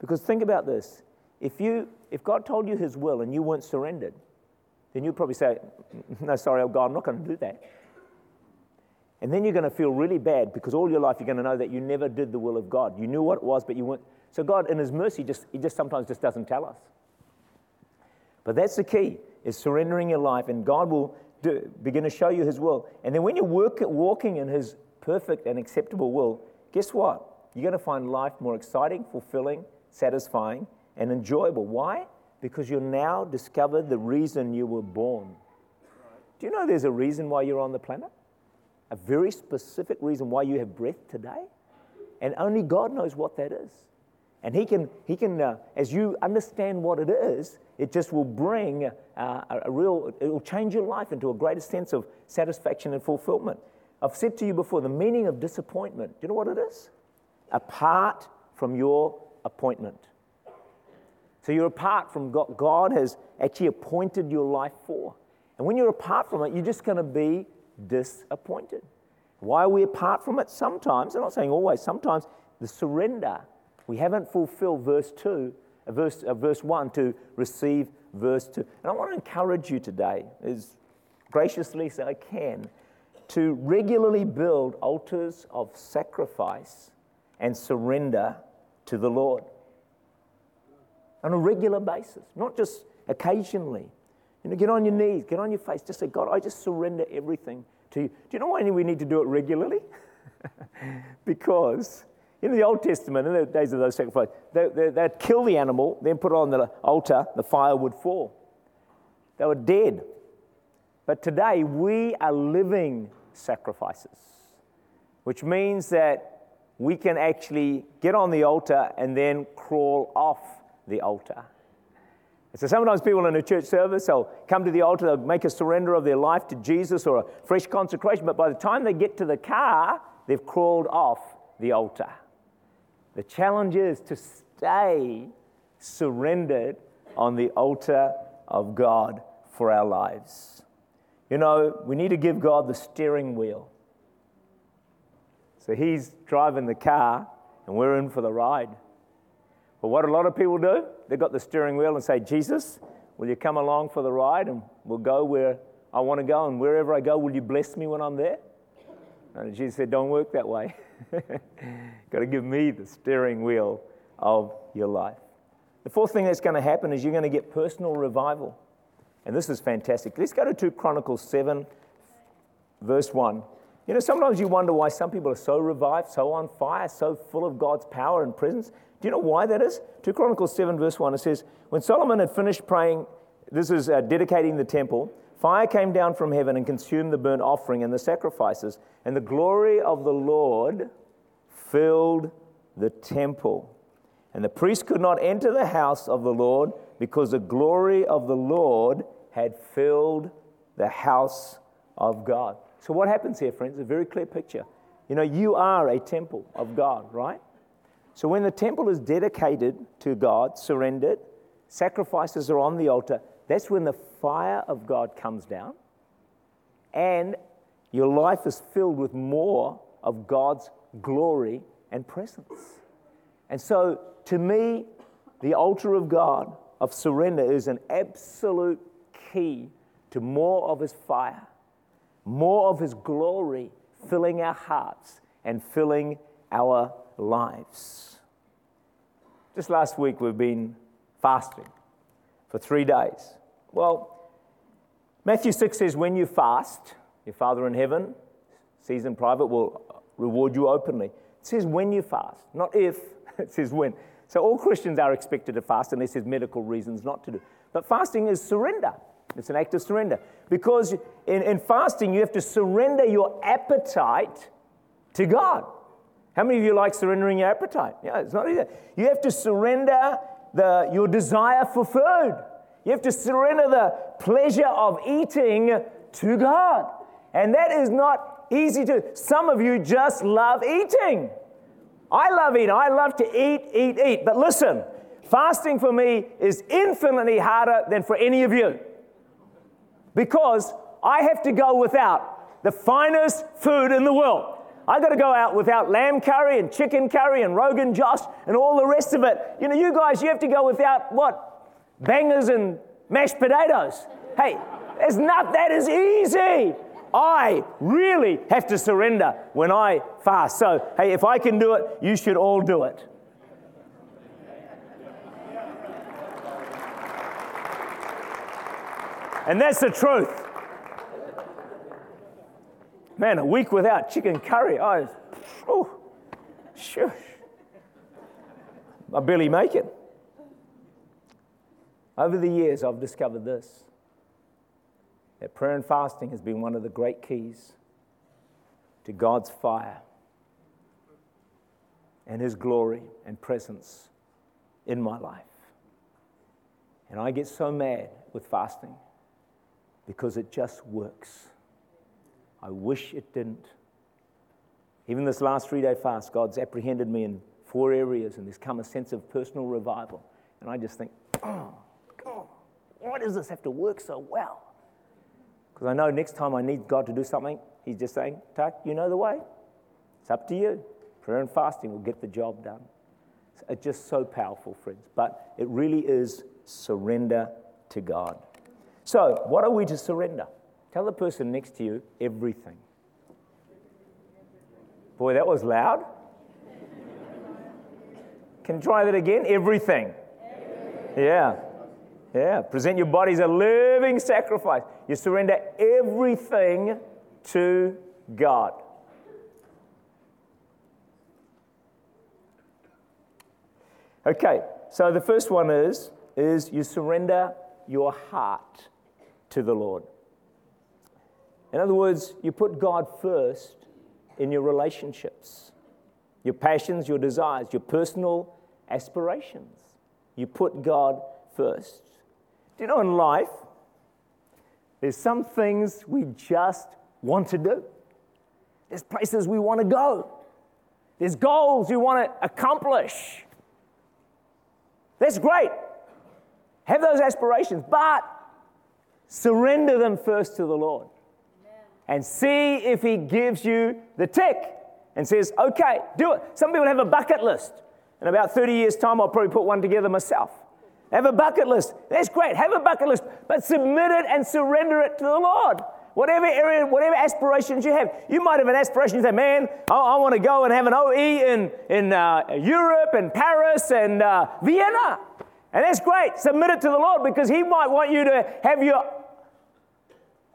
[0.00, 1.02] Because think about this
[1.40, 4.14] if, you, if God told you His will and you weren't surrendered,
[4.92, 5.58] then you'd probably say,
[5.94, 7.62] mm, No, sorry, oh God, I'm not going to do that.
[9.20, 11.42] And then you're going to feel really bad because all your life you're going to
[11.42, 12.98] know that you never did the will of God.
[12.98, 14.02] You knew what it was, but you weren't.
[14.34, 16.76] So God, in His mercy, just, He just sometimes just doesn't tell us.
[18.42, 22.30] But that's the key, is surrendering your life, and God will do, begin to show
[22.30, 22.88] you His will.
[23.04, 26.40] And then when you're work, walking in His perfect and acceptable will,
[26.72, 27.22] guess what?
[27.54, 31.64] You're going to find life more exciting, fulfilling, satisfying, and enjoyable.
[31.64, 32.06] Why?
[32.40, 35.36] Because you've now discovered the reason you were born.
[36.40, 38.10] Do you know there's a reason why you're on the planet?
[38.90, 41.44] A very specific reason why you have breath today?
[42.20, 43.70] And only God knows what that is.
[44.44, 48.24] And He can, he can uh, as you understand what it is, it just will
[48.24, 52.06] bring uh, a, a real, it will change your life into a greater sense of
[52.26, 53.58] satisfaction and fulfillment.
[54.02, 56.12] I've said to you before the meaning of disappointment.
[56.12, 56.90] Do you know what it is?
[57.50, 60.08] Apart from your appointment.
[61.40, 62.54] So you're apart from God.
[62.56, 65.14] God has actually appointed your life for.
[65.56, 67.46] And when you're apart from it, you're just going to be
[67.86, 68.82] disappointed.
[69.40, 70.50] Why are we apart from it?
[70.50, 72.26] Sometimes, I'm not saying always, sometimes
[72.60, 73.40] the surrender.
[73.86, 75.54] We haven't fulfilled verse 2,
[75.86, 78.60] uh, verse, uh, verse 1 to receive verse 2.
[78.60, 80.76] And I want to encourage you today, as
[81.30, 82.68] graciously as I can,
[83.28, 86.90] to regularly build altars of sacrifice
[87.40, 88.36] and surrender
[88.86, 89.44] to the Lord
[91.22, 93.86] on a regular basis, not just occasionally.
[94.44, 96.62] You know, get on your knees, get on your face, just say, God, I just
[96.62, 98.08] surrender everything to you.
[98.08, 99.78] Do you know why we need to do it regularly?
[101.24, 102.04] because
[102.44, 105.98] in the Old Testament, in the days of those sacrifices, they, would kill the animal,
[106.02, 108.36] then put it on the altar, the fire would fall.
[109.38, 110.02] They were dead.
[111.06, 114.18] But today, we are living sacrifices,
[115.24, 120.46] which means that we can actually get on the altar and then crawl off
[120.86, 121.46] the altar.
[122.56, 125.50] So sometimes people in a church service, they'll come to the altar, they'll make a
[125.50, 128.92] surrender of their life to Jesus or a fresh consecration, but by the time they
[128.92, 131.20] get to the car, they've crawled off
[131.58, 132.10] the altar.
[133.14, 135.28] The challenge is to stay
[135.78, 136.76] surrendered
[137.16, 138.12] on the altar
[138.48, 139.22] of God
[139.52, 140.62] for our lives.
[141.30, 143.68] You know, we need to give God the steering wheel.
[145.58, 147.26] So he's driving the car
[147.66, 148.68] and we're in for the ride.
[149.80, 152.80] But what a lot of people do, they've got the steering wheel and say, Jesus,
[153.16, 155.58] will you come along for the ride and we'll go where
[155.94, 158.38] I want to go, and wherever I go, will you bless me when I'm there?
[159.34, 160.74] And Jesus said, Don't work that way.
[162.10, 163.80] got to give me the steering wheel
[164.18, 165.18] of your life.
[165.82, 168.56] The fourth thing that's going to happen is you're going to get personal revival.
[169.26, 170.16] And this is fantastic.
[170.18, 171.66] Let's go to 2 Chronicles 7,
[172.82, 173.42] verse 1.
[173.86, 177.14] You know, sometimes you wonder why some people are so revived, so on fire, so
[177.14, 178.68] full of God's power and presence.
[178.68, 179.80] Do you know why that is?
[180.02, 183.06] 2 Chronicles 7, verse 1, it says, When Solomon had finished praying,
[183.52, 185.12] this is uh, dedicating the temple,
[185.44, 189.20] fire came down from heaven and consumed the burnt offering and the sacrifices, and the
[189.20, 190.88] glory of the Lord
[191.70, 192.30] filled
[192.78, 193.76] the temple.
[194.32, 198.26] And the priest could not enter the house of the Lord because the glory of
[198.26, 200.30] the Lord had filled
[200.78, 201.58] the house
[201.98, 202.56] of God.
[202.80, 203.78] So, what happens here, friends?
[203.78, 204.64] A very clear picture.
[205.10, 207.40] You know, you are a temple of God, right?
[208.14, 211.18] So when the temple is dedicated to God, surrendered,
[211.68, 213.92] sacrifices are on the altar, that's when the
[214.24, 215.74] fire of God comes down
[216.94, 217.36] and
[217.92, 220.70] your life is filled with more of God's
[221.02, 221.60] glory
[221.92, 222.80] and presence.
[223.50, 224.86] And so, to me,
[225.42, 228.80] the altar of God of surrender is an absolute
[229.30, 229.68] key
[230.12, 231.46] to more of His fire,
[232.24, 233.70] more of His glory
[234.08, 236.16] filling our hearts and filling
[236.50, 238.20] our lives.
[239.54, 240.76] Just last week, we've been
[241.20, 241.68] fasting
[242.48, 243.34] for three days.
[243.70, 244.13] Well,
[245.24, 248.14] Matthew 6 says, When you fast, your Father in heaven,
[248.80, 249.82] sees in private, will
[250.18, 251.06] reward you openly.
[251.06, 252.98] It says when you fast, not if,
[253.38, 253.94] it says when.
[254.28, 257.40] So all Christians are expected to fast unless there's medical reasons not to do.
[257.72, 258.92] But fasting is surrender.
[259.36, 260.18] It's an act of surrender.
[260.48, 260.92] Because
[261.26, 264.50] in, in fasting, you have to surrender your appetite
[265.14, 265.64] to God.
[266.34, 267.94] How many of you like surrendering your appetite?
[268.02, 268.62] Yeah, it's not easy.
[268.96, 270.18] You have to surrender
[270.52, 272.42] the, your desire for food.
[272.84, 276.86] You have to surrender the pleasure of eating to God.
[277.32, 279.16] And that is not easy to.
[279.16, 281.30] Some of you just love eating.
[282.12, 282.70] I love eating.
[282.70, 284.24] I love to eat, eat, eat.
[284.24, 284.84] But listen,
[285.24, 288.78] fasting for me is infinitely harder than for any of you
[290.14, 294.58] because I have to go without the finest food in the world.
[294.86, 298.56] I got to go out without lamb curry and chicken curry and Rogan Josh and
[298.56, 299.38] all the rest of it.
[299.60, 301.53] You know, you guys, you have to go without what?
[302.00, 302.78] Bangers and
[303.08, 304.06] mashed potatoes.
[304.36, 304.58] Hey,
[305.00, 306.74] it's not that is easy.
[307.12, 310.58] I really have to surrender when I fast.
[310.58, 313.08] So, hey, if I can do it, you should all do it.
[319.46, 320.42] And that's the truth.
[323.16, 325.06] Man, a week without chicken curry, I,
[325.68, 325.88] oh,
[326.74, 327.12] shush.
[329.14, 329.86] I barely make it.
[332.16, 333.84] Over the years, I've discovered this
[335.40, 337.72] that prayer and fasting has been one of the great keys
[339.04, 340.00] to God's fire
[342.26, 344.08] and His glory and presence
[344.86, 345.42] in my life.
[347.10, 348.94] And I get so mad with fasting
[350.06, 351.48] because it just works.
[352.62, 353.66] I wish it didn't.
[355.06, 358.80] Even this last three day fast, God's apprehended me in four areas, and there's come
[358.80, 360.24] a sense of personal revival.
[360.60, 361.10] And I just think,
[361.42, 361.74] oh,
[362.24, 362.46] God,
[362.98, 364.62] why does this have to work so well?
[365.72, 368.76] Because I know next time I need God to do something, He's just saying, Tak,
[368.84, 369.38] you know the way.
[370.22, 370.82] It's up to you.
[371.22, 372.80] Prayer and fasting will get the job done.
[373.68, 375.08] It's just so powerful, friends.
[375.14, 377.48] But it really is surrender
[377.90, 378.38] to God.
[379.04, 380.46] So, what are we to surrender?
[380.92, 382.76] Tell the person next to you everything.
[385.18, 386.04] Boy, that was loud.
[388.64, 389.44] Can try that again?
[389.46, 390.14] Everything.
[390.42, 391.24] everything.
[391.24, 391.56] Yeah.
[392.34, 392.62] Yeah.
[392.62, 394.82] Present your body as a living sacrifice.
[395.06, 396.98] You surrender everything
[397.44, 397.96] to
[398.34, 398.72] God.
[404.26, 407.52] Okay, so the first one is, is you surrender
[407.86, 408.88] your heart
[409.50, 410.02] to the Lord.
[411.72, 413.76] In other words, you put God first
[414.38, 415.72] in your relationships,
[416.42, 418.54] your passions, your desires, your personal
[418.88, 419.76] aspirations.
[420.36, 421.20] You put God
[421.54, 422.03] first.
[422.76, 423.48] Do you know in life,
[425.00, 426.88] there's some things we just
[427.22, 427.82] want to do,
[428.88, 430.30] there's places we want to go,
[431.18, 433.44] there's goals we want to accomplish.
[435.18, 435.70] That's great.
[436.84, 438.22] Have those aspirations, but
[439.34, 441.08] Surrender them first to the Lord
[442.06, 444.56] and see if He gives you the tick
[445.16, 446.42] and says, okay, do it.
[446.54, 447.72] Some people have a bucket list.
[448.20, 450.50] In about 30 years' time, I'll probably put one together myself.
[451.14, 451.94] Have a bucket list.
[452.10, 452.56] That's great.
[452.56, 455.80] Have a bucket list, but submit it and surrender it to the Lord.
[456.14, 458.08] Whatever area, whatever aspirations you have.
[458.28, 460.88] You might have an aspiration, you say, man, I, I want to go and have
[460.88, 465.20] an OE in, in uh, Europe and Paris and uh, Vienna.
[465.72, 466.36] And that's great.
[466.36, 469.04] Submit it to the Lord because He might want you to have your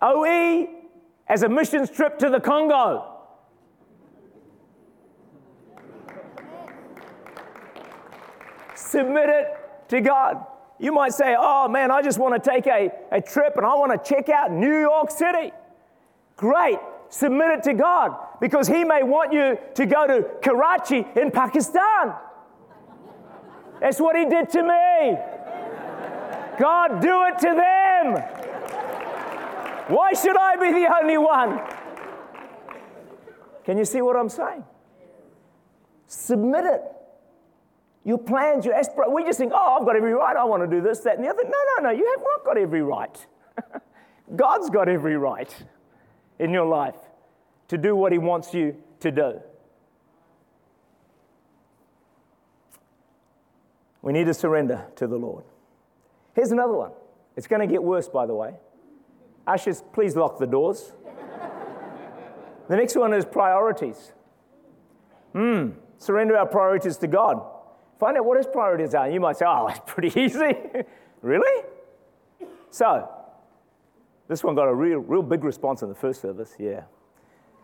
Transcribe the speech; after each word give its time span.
OE 0.02 0.67
as 1.30 1.43
a 1.43 1.48
missions 1.48 1.89
trip 1.89 2.19
to 2.19 2.30
the 2.30 2.41
Congo. 2.41 3.15
Submit 8.76 9.30
it 9.30 9.59
to 9.89 10.02
God. 10.02 10.45
You 10.80 10.91
might 10.91 11.13
say, 11.13 11.36
Oh 11.38 11.67
man, 11.67 11.91
I 11.91 12.02
just 12.02 12.17
want 12.17 12.41
to 12.41 12.49
take 12.49 12.65
a, 12.67 12.89
a 13.12 13.21
trip 13.21 13.54
and 13.58 13.65
I 13.65 13.75
want 13.75 13.91
to 13.91 14.15
check 14.15 14.30
out 14.30 14.52
New 14.52 14.80
York 14.80 15.12
City. 15.12 15.52
Great. 16.38 16.80
Submit 17.10 17.49
it 17.52 17.63
to 17.63 17.73
God 17.73 18.15
because 18.39 18.67
He 18.67 18.84
may 18.84 19.04
want 19.04 19.34
you 19.34 19.58
to 19.75 19.86
go 19.86 20.08
to 20.08 20.25
Karachi 20.41 21.06
in 21.15 21.32
Pakistan. 21.32 22.13
That's 23.80 23.99
what 23.99 24.15
he 24.15 24.25
did 24.25 24.49
to 24.49 24.62
me. 24.62 25.17
God, 26.60 27.02
do 27.02 27.23
it 27.25 27.39
to 27.39 27.56
them. 27.56 28.15
Why 29.88 30.13
should 30.13 30.38
I 30.38 30.56
be 30.58 30.73
the 30.73 30.93
only 31.02 31.17
one? 31.17 31.62
Can 33.63 33.78
you 33.78 33.86
see 33.86 34.02
what 34.02 34.17
I'm 34.17 34.30
saying? 34.30 34.63
Submit 36.08 36.65
it. 36.65 36.82
Your 38.03 38.17
plans, 38.17 38.65
your 38.65 38.73
aspirations. 38.73 39.13
We 39.13 39.23
just 39.23 39.38
think, 39.38 39.51
oh, 39.53 39.77
I've 39.79 39.85
got 39.85 39.95
every 39.95 40.13
right. 40.13 40.35
I 40.35 40.43
want 40.45 40.63
to 40.63 40.67
do 40.67 40.81
this, 40.81 40.99
that, 40.99 41.15
and 41.15 41.23
the 41.23 41.29
other. 41.29 41.43
No, 41.43 41.57
no, 41.77 41.83
no. 41.83 41.91
You 41.91 42.05
have 42.15 42.23
not 42.23 42.45
got 42.45 42.57
every 42.57 42.81
right. 42.81 43.27
God's 44.35 44.69
got 44.69 44.88
every 44.88 45.17
right 45.17 45.53
in 46.39 46.51
your 46.51 46.65
life 46.65 46.95
to 47.67 47.77
do 47.77 47.95
what 47.95 48.12
He 48.12 48.17
wants 48.17 48.53
you 48.53 48.75
to 49.01 49.12
do. 49.12 49.41
We 54.01 54.13
need 54.13 54.25
to 54.25 54.33
surrender 54.33 54.85
to 54.95 55.07
the 55.07 55.17
Lord. 55.17 55.43
Here's 56.33 56.51
another 56.51 56.73
one. 56.73 56.91
It's 57.35 57.47
going 57.47 57.62
to 57.62 57.67
get 57.67 57.83
worse, 57.83 58.07
by 58.07 58.25
the 58.25 58.33
way. 58.33 58.55
Ushers, 59.45 59.83
please 59.93 60.15
lock 60.15 60.39
the 60.39 60.47
doors. 60.47 60.93
the 62.69 62.75
next 62.75 62.95
one 62.95 63.13
is 63.13 63.25
priorities. 63.25 64.13
Hmm, 65.33 65.71
surrender 65.97 66.38
our 66.38 66.45
priorities 66.45 66.97
to 66.97 67.07
God. 67.07 67.45
Find 67.99 68.17
out 68.17 68.25
what 68.25 68.38
his 68.38 68.47
priorities 68.47 68.95
are. 68.95 69.09
You 69.09 69.19
might 69.19 69.38
say, 69.38 69.45
oh, 69.47 69.67
it's 69.67 69.81
pretty 69.85 70.07
easy. 70.19 70.55
really? 71.21 71.65
So, 72.71 73.09
this 74.27 74.43
one 74.43 74.55
got 74.55 74.67
a 74.67 74.73
real, 74.73 74.99
real 74.99 75.23
big 75.23 75.43
response 75.43 75.81
in 75.81 75.89
the 75.89 75.95
first 75.95 76.21
service, 76.21 76.55
yeah. 76.57 76.83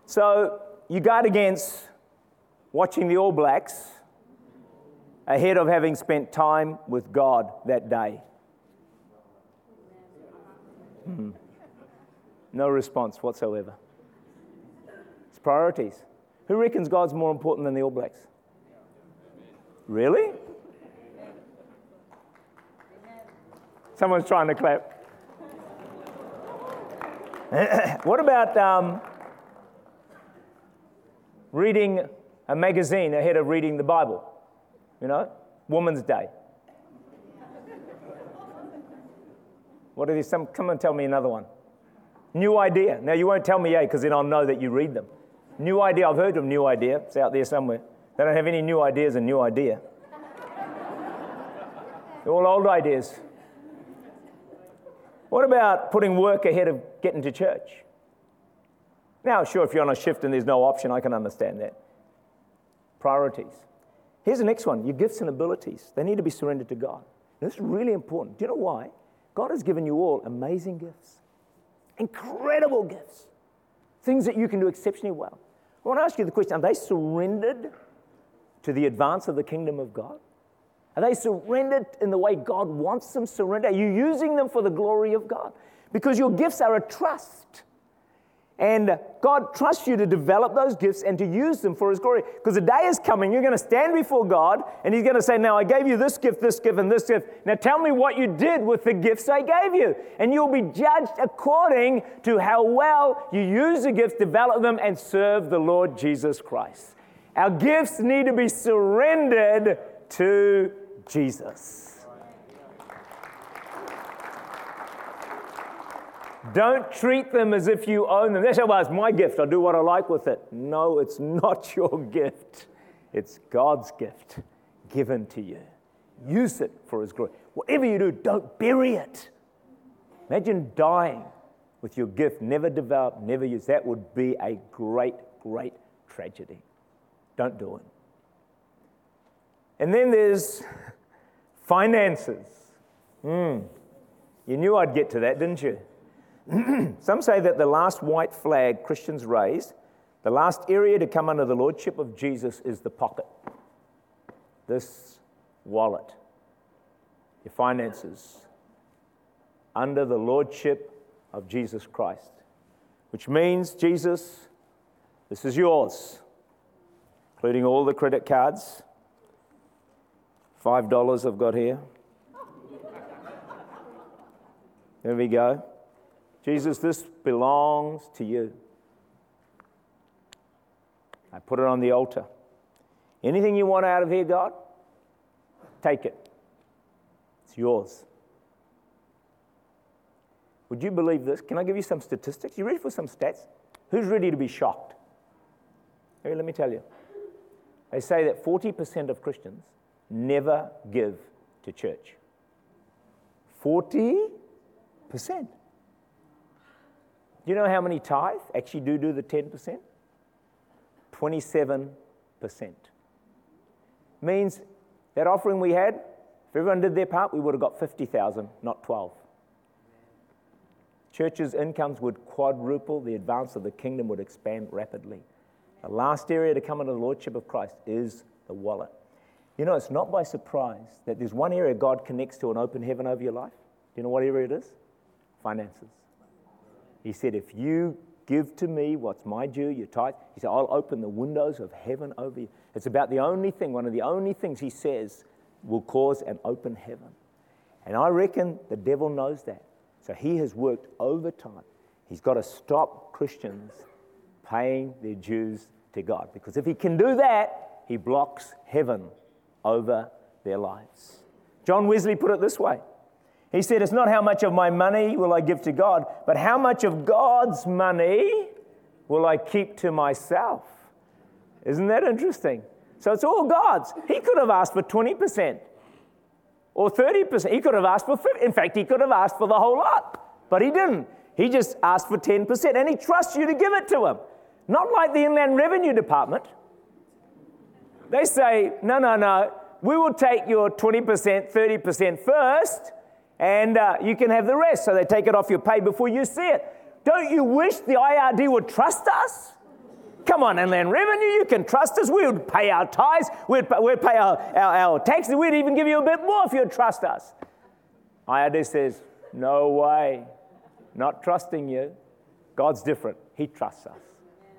So, 0.06 0.62
you 0.90 1.00
guard 1.00 1.26
against 1.26 1.90
watching 2.74 3.08
the 3.08 3.18
All 3.18 3.32
Blacks 3.32 3.88
ahead 5.28 5.58
of 5.58 5.68
having 5.68 5.96
spent 5.96 6.32
time 6.32 6.78
with 6.88 7.12
God 7.12 7.52
that 7.66 7.90
day? 7.90 8.22
Hmm. 11.06 11.32
No 12.52 12.68
response 12.68 13.18
whatsoever. 13.18 13.74
It's 15.30 15.40
priorities. 15.40 16.04
Who 16.48 16.56
reckons 16.56 16.88
God's 16.88 17.14
more 17.14 17.32
important 17.32 17.66
than 17.66 17.74
the 17.74 17.84
All 17.84 17.92
Blacks? 17.92 18.20
Really? 19.88 20.32
Someone's 23.96 24.28
trying 24.28 24.48
to 24.48 24.56
clap. 24.56 24.92
what 28.06 28.20
about 28.20 28.58
um, 28.58 29.00
reading 31.52 32.02
a 32.48 32.56
magazine 32.56 33.14
ahead 33.14 33.38
of 33.38 33.48
reading 33.48 33.78
the 33.78 33.84
Bible. 33.84 34.24
You 35.02 35.08
know, 35.08 35.32
Woman's 35.68 36.02
Day. 36.02 36.28
What 39.96 40.10
are 40.10 40.16
these? 40.16 40.28
Some, 40.28 40.48
come 40.48 40.70
and 40.70 40.80
tell 40.80 40.94
me 40.94 41.06
another 41.06 41.30
one. 41.30 41.46
New 42.34 42.58
idea. 42.58 43.00
Now, 43.02 43.14
you 43.14 43.28
won't 43.28 43.46
tell 43.46 43.60
me, 43.60 43.72
yeah, 43.72 43.82
because 43.82 44.02
then 44.02 44.12
I'll 44.12 44.24
know 44.24 44.46
that 44.46 44.62
you 44.62 44.70
read 44.70 44.94
them. 44.94 45.06
New 45.58 45.82
idea. 45.82 46.10
I've 46.10 46.18
heard 46.18 46.36
of 46.36 46.44
new 46.44 46.66
idea. 46.66 46.98
It's 46.98 47.16
out 47.16 47.32
there 47.32 47.46
somewhere. 47.46 47.80
They 48.18 48.24
don't 48.24 48.36
have 48.36 48.48
any 48.48 48.62
new 48.62 48.82
ideas 48.82 49.16
and 49.16 49.26
new 49.26 49.42
idea. 49.42 49.82
They're 52.24 52.34
all 52.34 52.48
old 52.48 52.68
ideas. 52.68 53.20
What 55.30 55.44
about 55.44 55.92
putting 55.92 56.18
work 56.18 56.46
ahead 56.46 56.68
of 56.68 56.82
getting 57.02 57.22
to 57.24 57.32
church? 57.32 57.84
Now, 59.24 59.44
sure, 59.44 59.64
if 59.64 59.74
you're 59.74 59.84
on 59.84 59.90
a 59.90 59.96
shift 59.96 60.24
and 60.24 60.34
there's 60.34 60.46
no 60.46 60.64
option, 60.64 60.92
I 60.92 61.00
can 61.02 61.14
understand 61.14 61.60
that. 61.60 61.74
Priorities. 63.00 63.54
Here's 64.24 64.40
the 64.40 64.44
next 64.44 64.66
one 64.66 64.86
your 64.86 64.96
gifts 64.96 65.20
and 65.20 65.30
abilities. 65.30 65.92
They 65.96 66.04
need 66.04 66.18
to 66.18 66.24
be 66.24 66.30
surrendered 66.30 66.70
to 66.70 66.76
God. 66.76 67.04
this 67.40 67.56
is 67.56 67.60
really 67.60 67.94
important. 67.94 68.38
Do 68.40 68.46
you 68.46 68.50
know 68.50 68.56
why? 68.56 68.90
God 69.34 69.52
has 69.52 69.62
given 69.62 69.86
you 69.86 69.96
all 69.96 70.24
amazing 70.26 70.78
gifts, 70.78 71.20
incredible 71.98 72.84
gifts, 72.84 73.28
things 74.04 74.26
that 74.26 74.38
you 74.38 74.48
can 74.48 74.60
do 74.60 74.68
exceptionally 74.68 75.12
well. 75.12 75.38
I 75.84 75.90
want 75.90 76.00
to 76.00 76.04
ask 76.04 76.18
you 76.18 76.26
the 76.26 76.32
question 76.32 76.54
are 76.54 76.62
they 76.62 76.74
surrendered 76.74 77.72
to 78.66 78.74
the 78.74 78.88
advance 78.88 79.28
of 79.28 79.36
the 79.36 79.44
kingdom 79.44 79.80
of 79.80 79.94
God? 79.94 80.20
Are 80.96 81.02
they 81.02 81.14
surrendered 81.14 81.86
in 82.02 82.10
the 82.10 82.18
way 82.18 82.36
God 82.36 82.68
wants 82.68 83.14
them 83.14 83.26
surrendered? 83.26 83.74
Are 83.74 83.78
you 83.78 83.88
using 83.88 84.36
them 84.36 84.50
for 84.50 84.62
the 84.62 84.70
glory 84.70 85.14
of 85.14 85.28
God? 85.28 85.54
Because 85.94 86.18
your 86.18 86.32
gifts 86.32 86.62
are 86.62 86.76
a 86.76 86.82
trust. 86.82 87.64
And 88.58 88.98
God 89.22 89.54
trusts 89.54 89.86
you 89.86 89.98
to 89.98 90.06
develop 90.06 90.56
those 90.56 90.78
gifts 90.78 91.04
and 91.04 91.18
to 91.18 91.26
use 91.26 91.60
them 91.60 91.76
for 91.76 91.90
His 91.90 92.00
glory. 92.00 92.24
Because 92.36 92.56
the 92.56 92.62
day 92.62 92.86
is 92.86 93.00
coming, 93.00 93.34
you're 93.34 93.42
going 93.42 93.54
to 93.54 93.58
stand 93.58 93.94
before 93.94 94.26
God 94.26 94.64
and 94.86 94.94
He's 94.94 95.04
going 95.04 95.16
to 95.16 95.22
say, 95.22 95.38
Now 95.38 95.58
I 95.58 95.66
gave 95.66 95.86
you 95.86 95.98
this 95.98 96.18
gift, 96.18 96.42
this 96.42 96.60
gift, 96.60 96.80
and 96.80 96.90
this 96.90 97.04
gift. 97.04 97.28
Now 97.46 97.56
tell 97.56 97.78
me 97.78 97.92
what 97.92 98.18
you 98.18 98.28
did 98.28 98.62
with 98.62 98.86
the 98.86 98.94
gifts 98.94 99.28
I 99.28 99.42
gave 99.42 99.76
you. 99.76 99.94
And 100.20 100.34
you'll 100.34 100.52
be 100.52 100.62
judged 100.62 101.12
according 101.22 102.04
to 102.24 102.40
how 102.40 102.64
well 102.64 103.28
you 103.34 103.42
use 103.42 103.84
the 103.84 103.92
gifts, 103.92 104.16
develop 104.18 104.62
them, 104.62 104.80
and 104.82 104.98
serve 104.98 105.50
the 105.50 105.60
Lord 105.60 105.98
Jesus 105.98 106.42
Christ. 106.42 106.95
Our 107.36 107.50
gifts 107.50 108.00
need 108.00 108.28
to 108.28 108.34
be 108.34 108.48
surrendered 108.48 109.78
to 110.12 110.72
Jesus. 111.08 112.06
Don't 116.54 116.90
treat 116.92 117.34
them 117.34 117.54
as 117.54 117.68
if 117.68 117.88
you 117.88 118.08
own 118.08 118.34
them. 118.34 118.44
That's 118.44 118.58
well, 118.58 118.80
it's 118.80 118.90
my 118.90 119.12
gift. 119.12 119.40
I'll 119.40 119.48
do 119.48 119.60
what 119.60 119.76
I 119.76 119.80
like 119.80 120.10
with 120.10 120.28
it. 120.28 120.40
No, 120.52 121.00
it's 121.00 121.20
not 121.20 121.74
your 121.76 122.00
gift. 122.12 122.68
It's 123.12 123.40
God's 123.50 123.92
gift 123.98 124.40
given 124.94 125.26
to 125.28 125.42
you. 125.42 125.60
Use 126.28 126.62
it 126.62 126.72
for 126.86 127.02
His 127.02 127.12
glory. 127.12 127.32
Whatever 127.54 127.86
you 127.86 127.98
do, 127.98 128.12
don't 128.12 128.58
bury 128.60 128.96
it. 128.96 129.30
Imagine 130.30 130.72
dying 130.76 131.24
with 131.82 131.98
your 131.98 132.08
gift 132.08 132.42
never 132.42 132.70
developed, 132.70 133.22
never 133.22 133.46
used. 133.46 133.68
That 133.68 133.86
would 133.86 134.14
be 134.16 134.36
a 134.42 134.58
great, 134.72 135.16
great 135.40 135.74
tragedy. 136.08 136.60
Don't 137.38 137.58
do 137.58 137.76
it. 137.78 137.82
And 139.80 139.94
then 139.94 140.12
there's 140.12 140.64
finances. 141.64 142.46
Mm. 143.24 143.64
You 144.48 144.58
knew 144.58 144.78
I'd 144.78 144.96
get 144.96 145.10
to 145.12 145.20
that, 145.22 145.40
didn't 145.40 145.62
you? 145.62 145.80
Some 147.00 147.22
say 147.22 147.40
that 147.40 147.58
the 147.58 147.66
last 147.66 148.04
white 148.04 148.34
flag 148.34 148.84
Christians 148.84 149.26
raised, 149.26 149.74
the 150.24 150.32
last 150.32 150.62
area 150.70 150.98
to 151.00 151.08
come 151.08 151.30
under 151.30 151.46
the 151.46 151.56
lordship 151.56 152.00
of 152.00 152.16
Jesus 152.16 152.62
is 152.62 152.82
the 152.82 152.90
pocket. 152.90 153.26
This 154.68 155.20
wallet, 155.66 156.14
your 157.44 157.52
finances, 157.52 158.38
under 159.76 160.06
the 160.06 160.18
lordship 160.18 160.92
of 161.34 161.48
Jesus 161.48 161.86
Christ, 161.86 162.32
which 163.12 163.28
means, 163.28 163.74
Jesus, 163.74 164.48
this 165.30 165.46
is 165.46 165.58
yours, 165.58 166.20
including 167.46 167.64
all 167.64 167.86
the 167.86 167.94
credit 167.94 168.26
cards. 168.26 168.82
$5 170.66 171.28
I've 171.28 171.38
got 171.38 171.54
here. 171.54 171.78
There 175.04 175.16
we 175.16 175.28
go. 175.28 175.64
Jesus, 176.44 176.80
this 176.80 177.04
belongs 177.24 178.02
to 178.16 178.26
you. 178.26 178.52
I 181.32 181.38
put 181.38 181.60
it 181.60 181.66
on 181.66 181.82
the 181.82 181.92
altar. 181.92 182.26
Anything 183.24 183.56
you 183.56 183.68
want 183.68 183.86
out 183.86 184.02
of 184.02 184.10
here, 184.10 184.24
God, 184.24 184.54
take 185.84 186.06
it. 186.06 186.32
It's 187.44 187.56
yours. 187.56 188.06
Would 190.70 190.82
you 190.82 190.90
believe 190.90 191.26
this? 191.26 191.42
Can 191.42 191.60
I 191.60 191.64
give 191.64 191.76
you 191.76 191.84
some 191.84 192.02
statistics? 192.02 192.58
You 192.58 192.66
ready 192.66 192.80
for 192.80 192.90
some 192.90 193.08
stats? 193.08 193.46
Who's 193.92 194.08
ready 194.08 194.32
to 194.32 194.38
be 194.38 194.48
shocked? 194.48 194.96
Let 196.24 196.44
me 196.44 196.52
tell 196.52 196.72
you. 196.72 196.82
They 197.96 198.02
say 198.02 198.26
that 198.26 198.44
40% 198.44 199.08
of 199.08 199.22
Christians 199.22 199.64
never 200.10 200.70
give 200.92 201.18
to 201.64 201.72
church. 201.72 202.16
40%. 203.64 204.28
Do 205.14 205.48
you 207.46 207.56
know 207.56 207.70
how 207.70 207.80
many 207.80 208.02
tithe 208.02 208.42
actually 208.54 208.82
do 208.82 208.98
do 208.98 209.14
the 209.14 209.24
10%? 209.24 209.78
27%. 211.14 211.90
Means 214.22 214.62
that 215.14 215.26
offering 215.26 215.62
we 215.62 215.72
had, 215.72 215.96
if 215.96 216.56
everyone 216.58 216.82
did 216.82 216.96
their 216.96 217.06
part, 217.06 217.34
we 217.34 217.40
would 217.40 217.54
have 217.54 217.62
got 217.62 217.80
50,000, 217.80 218.50
not 218.62 218.84
12. 218.84 219.14
Churches' 221.14 221.54
incomes 221.54 222.02
would 222.02 222.26
quadruple, 222.26 223.00
the 223.00 223.16
advance 223.16 223.56
of 223.56 223.64
the 223.64 223.72
kingdom 223.72 224.10
would 224.10 224.20
expand 224.20 224.68
rapidly. 224.72 225.22
The 225.86 225.92
last 225.92 226.32
area 226.32 226.52
to 226.56 226.62
come 226.62 226.82
into 226.82 226.94
the 226.94 227.00
Lordship 227.00 227.36
of 227.36 227.48
Christ 227.48 227.76
is 227.86 228.24
the 228.48 228.54
wallet. 228.54 228.90
You 229.56 229.66
know, 229.66 229.76
it's 229.76 229.92
not 229.92 230.12
by 230.12 230.24
surprise 230.24 231.00
that 231.06 231.20
there's 231.20 231.34
one 231.34 231.54
area 231.54 231.76
God 231.76 232.04
connects 232.06 232.40
to 232.40 232.50
an 232.50 232.58
open 232.58 232.82
heaven 232.82 233.06
over 233.06 233.22
your 233.22 233.34
life. 233.34 233.52
Do 233.52 233.98
you 233.98 234.04
know 234.04 234.10
what 234.10 234.24
area 234.24 234.46
it 234.46 234.52
is? 234.52 234.74
Finances. 235.44 235.90
He 237.04 237.14
said, 237.14 237.36
If 237.36 237.54
you 237.54 237.96
give 238.26 238.56
to 238.56 238.68
me 238.68 238.96
what's 238.96 239.28
my 239.28 239.46
due, 239.46 239.68
your 239.68 239.86
tithe, 239.86 240.16
he 240.34 240.42
said, 240.42 240.48
I'll 240.48 240.68
open 240.72 241.02
the 241.02 241.08
windows 241.08 241.60
of 241.60 241.72
heaven 241.72 242.14
over 242.18 242.40
you. 242.40 242.50
It's 242.74 242.88
about 242.88 243.12
the 243.12 243.20
only 243.20 243.52
thing, 243.52 243.72
one 243.72 243.86
of 243.86 243.94
the 243.94 244.02
only 244.02 244.34
things 244.34 244.60
he 244.60 244.72
says 244.72 245.24
will 245.62 245.84
cause 245.84 246.24
an 246.24 246.40
open 246.44 246.76
heaven. 246.76 247.10
And 247.86 247.96
I 247.96 248.08
reckon 248.08 248.60
the 248.72 248.76
devil 248.76 249.08
knows 249.08 249.44
that. 249.44 249.62
So 250.02 250.14
he 250.14 250.38
has 250.38 250.56
worked 250.56 250.88
overtime. 251.00 251.64
He's 252.10 252.22
got 252.22 252.34
to 252.34 252.44
stop 252.44 253.14
Christians 253.14 253.72
paying 254.50 254.96
their 255.04 255.16
dues 255.16 255.68
to 255.96 256.02
God. 256.02 256.30
Because 256.34 256.56
if 256.56 256.66
he 256.66 256.74
can 256.74 256.96
do 256.96 257.16
that, 257.16 257.82
he 257.88 257.98
blocks 257.98 258.54
heaven 258.66 259.08
over 259.64 260.10
their 260.44 260.58
lives. 260.58 261.20
John 261.66 261.88
Wesley 261.88 262.16
put 262.16 262.32
it 262.32 262.40
this 262.40 262.60
way 262.60 262.80
he 263.56 263.62
said, 263.62 263.82
It's 263.82 263.92
not 263.92 264.10
how 264.10 264.22
much 264.22 264.44
of 264.44 264.54
my 264.54 264.70
money 264.70 265.16
will 265.16 265.34
I 265.34 265.42
give 265.42 265.62
to 265.62 265.72
God, 265.72 266.06
but 266.26 266.36
how 266.38 266.58
much 266.58 266.84
of 266.84 267.06
God's 267.06 267.66
money 267.66 268.50
will 269.08 269.26
I 269.26 269.38
keep 269.38 269.78
to 269.78 269.92
myself. 269.92 270.64
Isn't 271.66 271.88
that 271.88 272.04
interesting? 272.04 272.64
So 273.00 273.14
it's 273.14 273.24
all 273.24 273.48
God's. 273.48 273.94
He 274.08 274.20
could 274.20 274.38
have 274.38 274.50
asked 274.50 274.74
for 274.74 274.84
20% 274.84 275.60
or 276.74 276.90
30%. 276.90 277.52
He 277.52 277.62
could 277.62 277.74
have 277.74 277.86
asked 277.86 278.06
for 278.06 278.18
50 278.18 278.46
In 278.46 278.52
fact, 278.52 278.76
he 278.76 278.84
could 278.84 279.00
have 279.00 279.12
asked 279.12 279.38
for 279.38 279.48
the 279.48 279.58
whole 279.58 279.78
lot, 279.78 280.50
but 280.50 280.62
he 280.62 280.70
didn't. 280.70 281.08
He 281.38 281.50
just 281.50 281.78
asked 281.82 282.08
for 282.08 282.18
10%, 282.18 282.76
and 282.76 282.90
he 282.90 282.96
trusts 282.96 283.36
you 283.36 283.46
to 283.46 283.54
give 283.54 283.74
it 283.74 283.88
to 283.90 284.06
him. 284.06 284.18
Not 284.68 284.92
like 284.92 285.14
the 285.14 285.24
Inland 285.24 285.56
Revenue 285.56 285.94
Department. 285.94 286.46
They 288.10 288.26
say, 288.26 288.74
no, 288.82 288.98
no, 289.00 289.16
no, 289.16 289.52
we 289.82 289.98
will 289.98 290.14
take 290.14 290.48
your 290.48 290.70
20%, 290.70 291.52
30% 291.52 292.20
first, 292.20 292.92
and 293.40 293.78
uh, 293.78 293.98
you 294.04 294.16
can 294.16 294.30
have 294.30 294.48
the 294.48 294.56
rest. 294.56 294.86
So 294.86 294.94
they 294.94 295.04
take 295.04 295.28
it 295.28 295.36
off 295.36 295.50
your 295.50 295.60
pay 295.60 295.80
before 295.80 296.08
you 296.08 296.26
see 296.26 296.48
it. 296.48 296.64
Don't 297.04 297.30
you 297.30 297.44
wish 297.44 297.76
the 297.78 297.94
IRD 297.94 298.52
would 298.52 298.68
trust 298.68 299.08
us? 299.08 299.54
Come 300.26 300.42
on, 300.42 300.58
Inland 300.58 300.92
Revenue, 300.92 301.26
you 301.26 301.46
can 301.48 301.64
trust 301.64 302.00
us. 302.00 302.10
We 302.10 302.26
would 302.26 302.48
pay 302.48 302.72
our 302.72 302.88
tithes, 302.88 303.30
we'd, 303.48 303.68
we'd 303.80 304.02
pay 304.02 304.18
our, 304.18 304.38
our, 304.56 304.76
our 304.76 305.00
taxes, 305.00 305.36
we'd 305.36 305.54
even 305.54 305.76
give 305.76 305.88
you 305.88 306.00
a 306.00 306.04
bit 306.04 306.22
more 306.22 306.44
if 306.46 306.54
you'd 306.54 306.72
trust 306.72 307.04
us. 307.04 307.34
IRD 308.28 308.66
says, 308.66 309.02
No 309.34 309.70
way, 309.70 310.24
not 310.96 311.22
trusting 311.22 311.70
you. 311.70 311.92
God's 312.56 312.82
different, 312.82 313.18
He 313.36 313.46
trusts 313.46 313.86
us. 313.86 314.00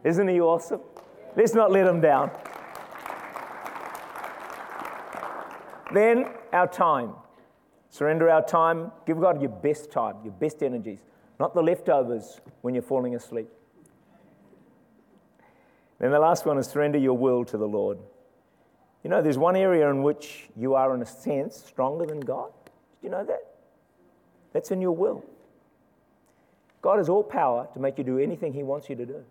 Isn't 0.07 0.29
He 0.29 0.41
awesome? 0.41 0.81
Let's 1.37 1.53
not 1.53 1.73
let 1.73 1.85
Him 1.85 2.01
down. 2.01 2.31
Then 5.93 6.27
our 6.53 6.69
time. 6.69 7.15
Surrender 7.91 8.31
our 8.31 8.45
time. 8.45 8.93
Give 9.05 9.21
God 9.21 9.41
your 9.43 9.51
best 9.51 9.91
time, 9.91 10.17
your 10.23 10.33
best 10.33 10.63
energies, 10.63 11.01
not 11.41 11.55
the 11.55 11.63
leftovers 11.63 12.41
when 12.61 12.73
you're 12.73 12.85
falling 12.85 13.17
asleep. 13.17 13.49
Then 15.99 16.13
the 16.13 16.21
last 16.21 16.47
one 16.47 16.57
is 16.57 16.69
surrender 16.69 16.99
your 16.99 17.17
will 17.17 17.45
to 17.45 17.57
the 17.57 17.67
Lord. 17.67 17.99
You 19.03 19.11
know, 19.11 19.23
there's 19.23 19.39
one 19.39 19.57
area 19.57 19.91
in 19.91 20.05
which 20.05 20.49
you 20.57 20.75
are, 20.75 20.95
in 20.95 21.03
a 21.03 21.07
sense, 21.07 21.57
stronger 21.57 22.07
than 22.07 22.21
God. 22.21 22.53
Did 22.65 23.07
you 23.07 23.11
know 23.11 23.25
that? 23.25 23.45
That's 24.53 24.71
in 24.71 24.81
your 24.81 24.95
will. 24.95 25.25
God 26.81 26.99
has 26.99 27.09
all 27.09 27.25
power 27.25 27.67
to 27.75 27.81
make 27.81 27.99
you 27.99 28.05
do 28.05 28.19
anything 28.19 28.53
He 28.53 28.63
wants 28.63 28.89
you 28.89 28.95
to 28.95 29.07
do. 29.07 29.25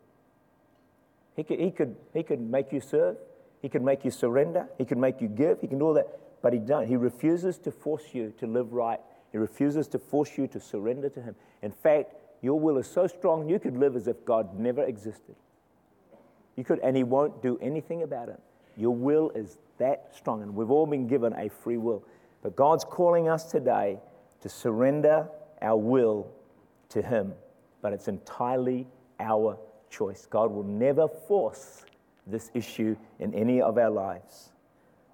He 1.35 1.43
could, 1.43 1.59
he 1.59 1.71
could, 1.71 1.95
he 2.13 2.23
could 2.23 2.39
make 2.39 2.71
you 2.71 2.79
serve, 2.79 3.17
He 3.61 3.69
could 3.69 3.81
make 3.81 4.05
you 4.05 4.11
surrender, 4.11 4.67
He 4.77 4.85
could 4.85 4.97
make 4.97 5.21
you 5.21 5.27
give, 5.27 5.59
He 5.61 5.67
can 5.67 5.79
do 5.79 5.85
all 5.85 5.93
that, 5.93 6.07
but 6.41 6.53
He 6.53 6.59
don't. 6.59 6.87
He 6.87 6.95
refuses 6.95 7.57
to 7.59 7.71
force 7.71 8.13
you 8.13 8.33
to 8.37 8.47
live 8.47 8.73
right. 8.73 8.99
He 9.31 9.37
refuses 9.37 9.87
to 9.89 9.99
force 9.99 10.37
you 10.37 10.47
to 10.47 10.59
surrender 10.59 11.09
to 11.09 11.21
Him. 11.21 11.35
In 11.61 11.71
fact, 11.71 12.13
your 12.41 12.59
will 12.59 12.77
is 12.77 12.87
so 12.87 13.07
strong 13.07 13.49
you 13.49 13.59
could 13.59 13.75
live 13.75 13.95
as 13.95 14.07
if 14.07 14.23
God 14.23 14.57
never 14.57 14.83
existed. 14.83 15.35
You 16.55 16.63
could, 16.63 16.79
and 16.79 16.95
He 16.95 17.03
won't 17.03 17.41
do 17.41 17.57
anything 17.61 18.03
about 18.03 18.29
it. 18.29 18.39
Your 18.77 18.95
will 18.95 19.31
is 19.31 19.57
that 19.77 20.11
strong, 20.15 20.41
and 20.41 20.55
we've 20.55 20.71
all 20.71 20.85
been 20.85 21.07
given 21.07 21.33
a 21.33 21.49
free 21.49 21.77
will. 21.77 22.03
But 22.41 22.55
God's 22.55 22.85
calling 22.85 23.27
us 23.27 23.45
today 23.51 23.99
to 24.41 24.47
surrender 24.49 25.27
our 25.61 25.77
will 25.77 26.27
to 26.89 27.01
Him, 27.01 27.33
but 27.81 27.91
it's 27.91 28.07
entirely 28.07 28.87
our 29.19 29.57
choice. 29.89 30.27
God 30.29 30.51
will 30.51 30.63
never 30.63 31.07
force 31.07 31.85
this 32.27 32.51
issue 32.53 32.95
in 33.19 33.33
any 33.33 33.61
of 33.61 33.77
our 33.77 33.89
lives. 33.89 34.51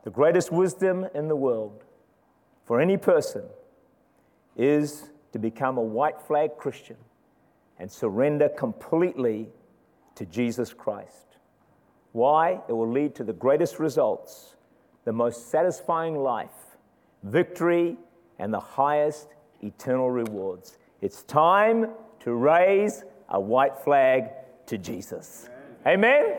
The 0.04 0.10
greatest 0.10 0.52
wisdom 0.52 1.08
in 1.14 1.28
the 1.28 1.36
world 1.36 1.84
for 2.66 2.80
any 2.80 2.98
person 2.98 3.44
is 4.56 5.10
to 5.34 5.40
become 5.40 5.78
a 5.78 5.82
white 5.82 6.22
flag 6.22 6.52
Christian 6.58 6.98
and 7.80 7.92
surrender 7.92 8.50
completely 8.50 9.50
to 10.16 10.26
Jesus 10.26 10.74
Christ. 10.74 11.38
Why? 12.12 12.60
It 12.68 12.74
will 12.74 12.92
lead 12.92 13.16
to 13.16 13.24
the 13.24 13.34
greatest 13.34 13.80
results, 13.80 14.56
the 15.06 15.14
most 15.14 15.50
satisfying 15.50 16.18
life, 16.18 16.50
victory, 17.24 17.98
and 18.40 18.54
the 18.54 18.60
highest 18.60 19.30
eternal 19.62 20.12
rewards. 20.12 20.78
It's 21.02 21.24
time 21.24 21.90
to 22.22 22.34
raise 22.34 23.04
a 23.30 23.40
white 23.40 23.78
flag 23.78 24.30
to 24.72 24.78
Jesus. 24.78 25.50
Amen? 25.86 26.38